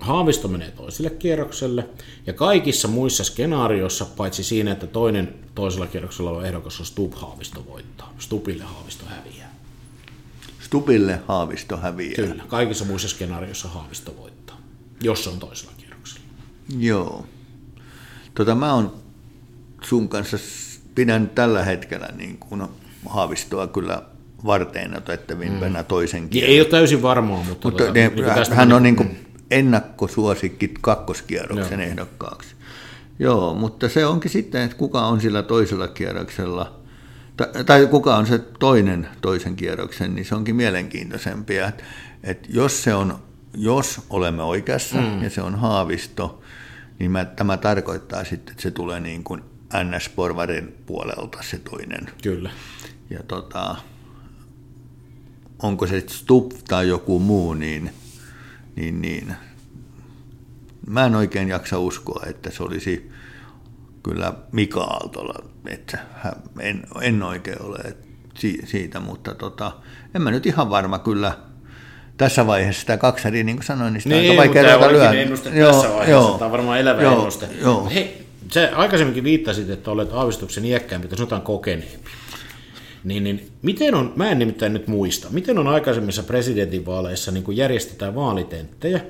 Haavisto 0.00 0.48
menee 0.48 0.70
toiselle 0.70 1.10
kierrokselle, 1.10 1.88
ja 2.26 2.32
kaikissa 2.32 2.88
muissa 2.88 3.24
skenaarioissa, 3.24 4.04
paitsi 4.16 4.44
siinä, 4.44 4.72
että 4.72 4.86
toinen 4.86 5.34
toisella 5.54 5.86
kierroksella 5.86 6.30
oleva 6.30 6.46
ehdokas 6.46 6.80
on 6.80 6.86
Stub 6.86 7.12
Haavisto 7.14 7.66
voittaa. 7.66 8.14
Stupille 8.18 8.64
Haavisto 8.64 9.04
häviää. 9.08 9.54
Stupille 10.60 11.20
Haavisto 11.28 11.76
häviää. 11.76 12.14
Kyllä, 12.14 12.44
kaikissa 12.48 12.84
muissa 12.84 13.08
skenaarioissa 13.08 13.68
Haavisto 13.68 14.16
voittaa, 14.16 14.60
jos 15.02 15.24
se 15.24 15.30
on 15.30 15.38
toisella 15.38 15.72
kierroksella. 15.76 16.26
Joo. 16.78 17.26
Tota, 18.34 18.54
mä 18.54 18.72
on 18.72 18.94
sun 19.82 20.08
kanssa, 20.08 20.36
pidän 20.94 21.30
tällä 21.34 21.64
hetkellä 21.64 22.08
niin 22.16 22.38
kuin 22.38 22.62
Haavistoa 23.06 23.66
kyllä 23.66 24.02
varteen 24.46 24.96
otettavimpana 24.96 25.78
mm. 25.82 25.86
toisen 25.86 26.28
kierroksen. 26.28 26.52
ei 26.54 26.60
ole 26.60 26.68
täysin 26.68 27.02
varmaa, 27.02 27.44
mutta, 27.44 27.68
Mutta 27.68 27.84
tota, 27.84 27.92
ne, 27.94 28.08
niin 28.08 28.24
hän 28.50 28.68
meni- 28.68 28.74
on 28.74 28.82
niin 28.82 28.96
kuin 28.96 29.29
ennakkosuosikki 29.50 30.74
kakkoskierroksen 30.80 31.80
Joo. 31.80 31.88
ehdokkaaksi. 31.88 32.54
Joo, 33.18 33.54
mutta 33.54 33.88
se 33.88 34.06
onkin 34.06 34.30
sitten, 34.30 34.62
että 34.62 34.76
kuka 34.76 35.06
on 35.06 35.20
sillä 35.20 35.42
toisella 35.42 35.88
kierroksella, 35.88 36.80
tai, 37.36 37.64
tai 37.64 37.86
kuka 37.86 38.16
on 38.16 38.26
se 38.26 38.38
toinen 38.38 39.08
toisen 39.20 39.56
kierroksen, 39.56 40.14
niin 40.14 40.24
se 40.24 40.34
onkin 40.34 40.56
mielenkiintoisempia. 40.56 41.68
Että, 41.68 41.84
että 42.22 42.48
jos 42.52 42.82
se 42.82 42.94
on, 42.94 43.18
jos 43.54 44.00
olemme 44.10 44.42
oikeassa 44.42 44.96
mm. 44.96 45.22
ja 45.22 45.30
se 45.30 45.42
on 45.42 45.54
haavisto, 45.54 46.42
niin 46.98 47.10
mä, 47.10 47.24
tämä 47.24 47.56
tarkoittaa 47.56 48.24
sitten, 48.24 48.52
että 48.52 48.62
se 48.62 48.70
tulee 48.70 49.00
niin 49.00 49.24
kuin 49.24 49.42
NS-porvarin 49.74 50.72
puolelta 50.86 51.38
se 51.42 51.58
toinen. 51.58 52.10
Kyllä. 52.22 52.50
Ja 53.10 53.22
tota, 53.22 53.76
onko 55.62 55.86
se 55.86 56.04
Stubb 56.06 56.52
tai 56.68 56.88
joku 56.88 57.18
muu, 57.18 57.54
niin, 57.54 57.90
niin, 58.76 59.02
niin 59.02 59.34
mä 60.86 61.06
en 61.06 61.14
oikein 61.14 61.48
jaksa 61.48 61.78
uskoa, 61.78 62.22
että 62.26 62.50
se 62.50 62.62
olisi 62.62 63.10
kyllä 64.02 64.32
Mika 64.52 64.80
Aaltola, 64.80 65.34
että 65.66 65.98
en, 66.60 66.82
en 67.02 67.22
oikein 67.22 67.62
ole 67.62 67.96
siitä, 68.64 69.00
mutta 69.00 69.34
tota, 69.34 69.72
en 70.14 70.22
mä 70.22 70.30
nyt 70.30 70.46
ihan 70.46 70.70
varma 70.70 70.98
kyllä 70.98 71.32
tässä 72.16 72.46
vaiheessa 72.46 72.80
sitä 72.80 72.96
kaksaria, 72.96 73.44
niin 73.44 73.56
kuin 73.56 73.66
sanoin, 73.66 73.92
niin 73.92 74.00
sitä 74.02 74.14
Niin, 74.14 74.40
aika 74.40 74.54
vaikea 74.54 74.78
mutta 74.78 74.92
lyödä. 74.92 75.12
ennuste 75.12 75.50
tässä 75.50 75.88
vaiheessa. 75.88 76.32
Tämä 76.32 76.44
on 76.46 76.52
varmaan 76.52 76.80
elävä 76.80 77.02
joo, 77.02 77.12
ennuste. 77.18 77.48
Joo. 77.60 77.90
Hei, 77.94 78.26
sä 78.52 78.70
aikaisemminkin 78.74 79.24
viittasit, 79.24 79.70
että 79.70 79.90
olet 79.90 80.12
aavistuksen 80.12 80.64
iäkkäämpi, 80.64 81.08
tai 81.08 81.18
sanotaan 81.18 81.42
kokeneempi. 81.42 82.10
Niin, 83.04 83.24
niin, 83.24 83.52
miten 83.62 83.94
on, 83.94 84.12
mä 84.16 84.30
en 84.30 84.38
nimittäin 84.38 84.72
nyt 84.72 84.86
muista, 84.86 85.28
miten 85.30 85.58
on 85.58 85.68
aikaisemmissa 85.68 86.22
presidentinvaaleissa, 86.22 87.30
niin 87.30 87.44
kun 87.44 87.56
järjestetään 87.56 88.14
vaalitenttejä, 88.14 89.00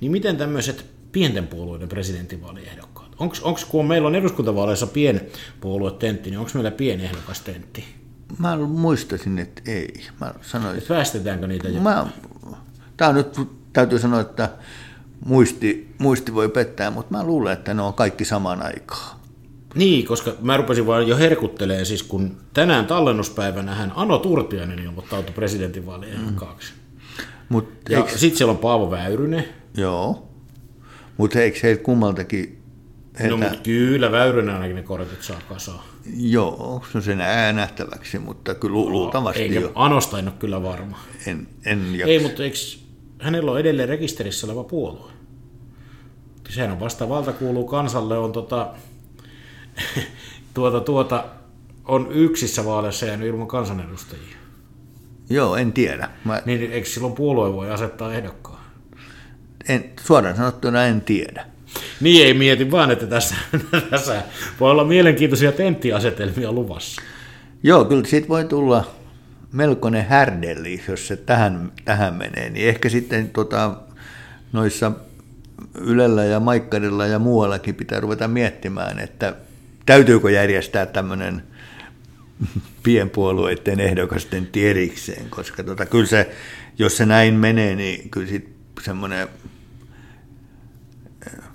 niin 0.00 0.12
miten 0.12 0.36
tämmöiset 0.36 0.84
pienten 1.12 1.46
puolueiden 1.46 1.88
presidentinvaaliehdokkaat, 1.88 3.08
onko 3.18 3.58
kun 3.68 3.86
meillä 3.86 4.08
on 4.08 4.14
eduskuntavaaleissa 4.14 4.86
pienpuoluetentti, 4.86 6.30
niin 6.30 6.38
onko 6.38 6.50
meillä 6.54 6.70
pienehdokastentti? 6.70 7.84
Mä 8.38 8.56
muistasin, 8.56 9.38
että 9.38 9.62
ei. 9.66 10.06
Mä 10.20 10.34
sanoisin, 10.42 10.88
Päästetäänkö 10.88 11.46
niitä 11.46 11.68
jo? 11.68 11.80
Mä, 11.80 12.06
tää 12.96 13.08
on 13.08 13.14
nyt, 13.14 13.40
täytyy 13.72 13.98
sanoa, 13.98 14.20
että 14.20 14.48
muisti, 15.24 15.94
muisti 15.98 16.34
voi 16.34 16.48
pettää, 16.48 16.90
mutta 16.90 17.16
mä 17.16 17.24
luulen, 17.24 17.52
että 17.52 17.74
ne 17.74 17.82
on 17.82 17.94
kaikki 17.94 18.24
samaan 18.24 18.62
aikaan. 18.62 19.19
Niin, 19.74 20.06
koska 20.06 20.32
mä 20.40 20.56
rupesin 20.56 20.86
vaan 20.86 21.08
jo 21.08 21.16
herkutteleen, 21.16 21.86
siis 21.86 22.02
kun 22.02 22.36
tänään 22.54 22.86
tallennuspäivänä 22.86 23.74
hän 23.74 23.92
Ano 23.96 24.18
Turtiainen 24.18 24.78
ilmoittautui 24.78 25.34
presidentinvaalien 25.34 26.12
ehdokkaaksi. 26.12 26.72
Mut, 27.48 27.68
Ja 27.88 27.98
eiks, 27.98 28.20
sitten 28.20 28.38
siellä 28.38 28.52
on 28.52 28.58
Paavo 28.58 28.90
Väyrynen, 28.90 29.44
joo. 29.76 30.28
Mutta 31.16 31.40
eikö 31.40 31.58
heiltä 31.62 31.82
kummaltakin, 31.82 32.56
No, 33.12 33.18
heiltä, 33.20 33.36
mutta 33.48 33.58
kyllä 33.62 34.12
Väyrynen 34.12 34.54
ainakin 34.54 34.76
ne 34.76 34.82
kortit 34.82 35.22
saa 35.22 35.40
kasaan. 35.48 35.80
joo, 36.16 36.84
se 36.92 36.98
on 36.98 37.02
sen 37.02 37.18
nähtäväksi, 37.52 38.18
mutta 38.18 38.54
kyllä 38.54 38.72
lu- 38.72 38.90
luultavasti 38.90 39.42
Eikä 39.42 39.60
jo. 39.60 39.72
Anosta 39.74 40.18
en 40.18 40.28
ole 40.28 40.34
kyllä 40.38 40.62
varma. 40.62 40.98
En, 41.26 41.48
en 41.64 41.94
jaksa. 41.94 42.12
Ei, 42.12 42.18
mutta 42.22 42.42
eikö 42.42 42.56
hänellä 43.20 43.50
on 43.52 43.60
edelleen 43.60 43.88
rekisterissä 43.88 44.46
oleva 44.46 44.64
puolue? 44.64 45.10
Sehän 46.50 46.70
on 46.70 46.80
vasta 46.80 47.08
valta 47.08 47.32
kuuluu 47.32 47.64
kansalle, 47.66 48.18
on 48.18 48.32
tota, 48.32 48.68
tuota, 50.54 50.80
tuota, 50.80 51.24
on 51.84 52.08
yksissä 52.12 52.64
vaaleissa 52.64 53.06
jäänyt 53.06 53.28
ilman 53.28 53.48
kansanedustajia. 53.48 54.36
Joo, 55.30 55.56
en 55.56 55.72
tiedä. 55.72 56.10
Mä 56.24 56.42
Niin 56.44 56.72
eikö 56.72 56.88
silloin 56.88 57.14
puolue 57.14 57.52
voi 57.52 57.70
asettaa 57.70 58.14
ehdokkaan? 58.14 58.60
en, 59.68 59.90
suoraan 60.04 60.36
sanottuna 60.36 60.84
en 60.84 61.00
tiedä. 61.00 61.46
Niin 62.00 62.26
ei 62.26 62.34
mieti 62.34 62.70
vaan, 62.70 62.90
että 62.90 63.06
tässä, 63.06 63.34
tässä 63.90 64.22
voi 64.60 64.70
olla 64.70 64.84
mielenkiintoisia 64.84 65.52
tenttiasetelmia 65.52 66.52
luvassa. 66.52 67.02
Joo, 67.62 67.84
kyllä 67.84 68.04
siitä 68.06 68.28
voi 68.28 68.44
tulla 68.44 68.90
melkoinen 69.52 70.04
härdelli, 70.04 70.82
jos 70.88 71.08
se 71.08 71.16
tähän, 71.16 71.72
tähän 71.84 72.14
menee. 72.14 72.50
Niin 72.50 72.68
ehkä 72.68 72.88
sitten 72.88 73.30
tota, 73.30 73.74
noissa 74.52 74.92
Ylellä 75.74 76.24
ja 76.24 76.40
Maikkarilla 76.40 77.06
ja 77.06 77.18
muuallakin 77.18 77.74
pitää 77.74 78.00
ruveta 78.00 78.28
miettimään, 78.28 78.98
että 78.98 79.34
täytyykö 79.90 80.30
järjestää 80.30 80.86
tämmöinen 80.86 81.42
pienpuolueiden 82.82 83.80
ehdokasten 83.80 84.48
erikseen, 84.56 85.30
koska 85.30 85.62
tota, 85.62 85.86
kyllä 85.86 86.06
se, 86.06 86.30
jos 86.78 86.96
se 86.96 87.06
näin 87.06 87.34
menee, 87.34 87.74
niin 87.74 88.10
kyllä 88.10 88.26
sit 88.26 88.48
semmoinen 88.82 89.28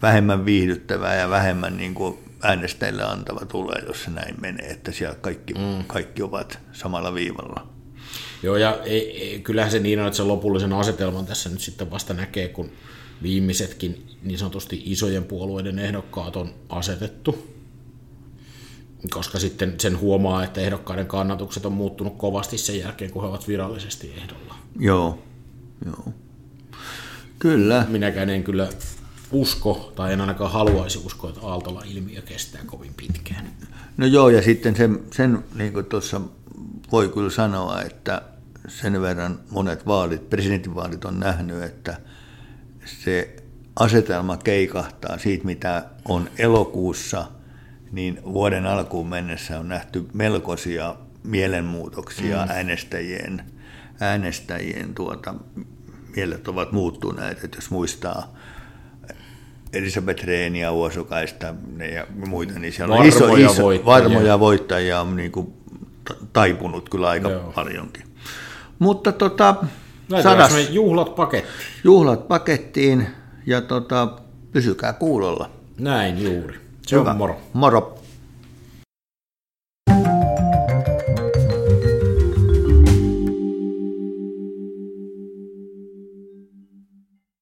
vähemmän 0.02 0.46
viihdyttävää 0.46 1.16
ja 1.16 1.30
vähemmän 1.30 1.78
niin 1.78 1.94
kuin 1.94 2.18
äänestäjille 2.42 3.04
antava 3.04 3.46
tulee, 3.46 3.84
jos 3.88 4.04
se 4.04 4.12
näin 4.12 4.36
menee, 4.42 4.66
että 4.66 4.92
siellä 4.92 5.16
kaikki, 5.22 5.54
mm. 5.54 5.84
kaikki 5.88 6.22
ovat 6.22 6.60
samalla 6.72 7.14
viivalla. 7.14 7.68
Joo, 8.44 8.58
ja 8.58 8.80
ei, 8.84 9.22
ei, 9.22 9.40
kyllähän 9.40 9.72
se 9.72 9.80
niin 9.80 10.00
on, 10.00 10.08
että 10.08 10.18
se 10.18 10.24
lopullisen 10.24 10.74
asetelman 10.74 11.26
tässä 11.26 11.50
nyt 11.50 11.62
sitten 11.62 11.92
vasta 11.92 12.14
näkee, 12.14 12.48
kun 12.48 12.72
viimeisetkin 13.24 14.06
niin 14.24 14.40
sanotusti 14.40 14.82
isojen 14.86 15.24
puolueiden 15.24 15.80
ehdokkaat 15.80 16.36
on 16.36 16.54
asetettu. 16.70 17.55
Koska 19.10 19.40
sitten 19.40 19.80
sen 19.80 20.00
huomaa, 20.00 20.44
että 20.44 20.62
ehdokkaiden 20.62 21.08
kannatukset 21.08 21.66
on 21.66 21.74
muuttunut 21.74 22.18
kovasti 22.18 22.58
sen 22.58 22.80
jälkeen, 22.80 23.12
kun 23.12 23.22
he 23.22 23.28
ovat 23.28 23.48
virallisesti 23.48 24.14
ehdolla. 24.18 24.56
Joo, 24.80 25.20
joo. 25.86 26.14
Kyllä, 27.40 27.86
Minäkään 27.90 28.30
en 28.30 28.44
kyllä 28.44 28.70
usko, 29.32 29.92
tai 29.96 30.14
en 30.14 30.22
ainakaan 30.22 30.52
haluaisi 30.52 31.02
uskoa, 31.06 31.30
että 31.30 31.48
Aaltola-ilmiö 31.48 32.22
kestää 32.22 32.62
kovin 32.66 32.94
pitkään. 32.98 33.52
no 33.98 34.06
joo, 34.06 34.30
ja 34.30 34.42
sitten 34.42 34.76
sen, 34.76 35.00
sen 35.12 35.44
niin 35.56 35.74
kuin 35.74 35.86
tuossa 35.86 36.22
voi 36.92 37.10
kyllä 37.10 37.30
sanoa, 37.30 37.82
että 37.82 38.22
sen 38.68 39.02
verran 39.02 39.40
monet 39.50 39.88
vaalit, 39.88 40.30
presidentinvaalit 40.30 41.06
on 41.06 41.20
nähnyt, 41.20 41.64
että 41.64 41.98
se 43.04 43.36
asetelma 43.76 44.38
keikahtaa 44.38 45.18
siitä, 45.18 45.46
mitä 45.46 45.86
on 46.08 46.30
elokuussa, 46.38 47.26
niin 47.92 48.20
vuoden 48.24 48.66
alkuun 48.66 49.08
mennessä 49.08 49.60
on 49.60 49.70
nähty 49.70 50.06
melkoisia 50.14 50.96
mielenmuutoksia 51.24 52.46
mm. 52.46 52.52
äänestäjien, 52.52 53.44
äänestäjien 54.00 54.94
tuota, 54.96 55.36
mielet 56.16 56.48
ovat 56.48 56.72
muuttuneet, 56.72 57.44
että 57.44 57.58
jos 57.58 57.72
muistaa 57.72 58.36
Elisabeth 59.74 60.24
Reenia, 60.24 60.72
Uosukaista 60.72 61.56
ne 61.76 61.88
ja 61.88 62.08
muita, 62.28 62.60
niin 62.60 62.74
siellä 62.74 62.96
on 62.96 63.06
iso, 63.06 63.20
Varmoja 63.20 63.46
iso, 63.46 63.64
voittajia. 63.64 63.86
varmoja 63.86 64.40
voittajia 64.40 65.02
on 65.02 65.16
niin 65.16 65.32
kuin 65.32 65.54
taipunut 66.34 66.90
kyllä 66.90 67.10
aika 67.10 67.30
Joo. 67.30 67.52
Paljonkin. 67.56 68.04
Mutta 68.80 69.12
tota, 69.12 69.56
sadas 70.24 70.70
juhlat 70.70 71.16
paketti. 71.16 71.50
juhlat 71.84 72.28
pakettiin 72.28 73.08
ja 73.46 73.62
tota, 73.62 74.08
pysykää 74.52 74.94
kuulolla. 74.94 75.50
Näin 75.78 76.24
juuri. 76.24 76.65
Se 76.86 76.96
on 76.98 77.18
moro. 77.18 77.38
Moro. 77.54 78.05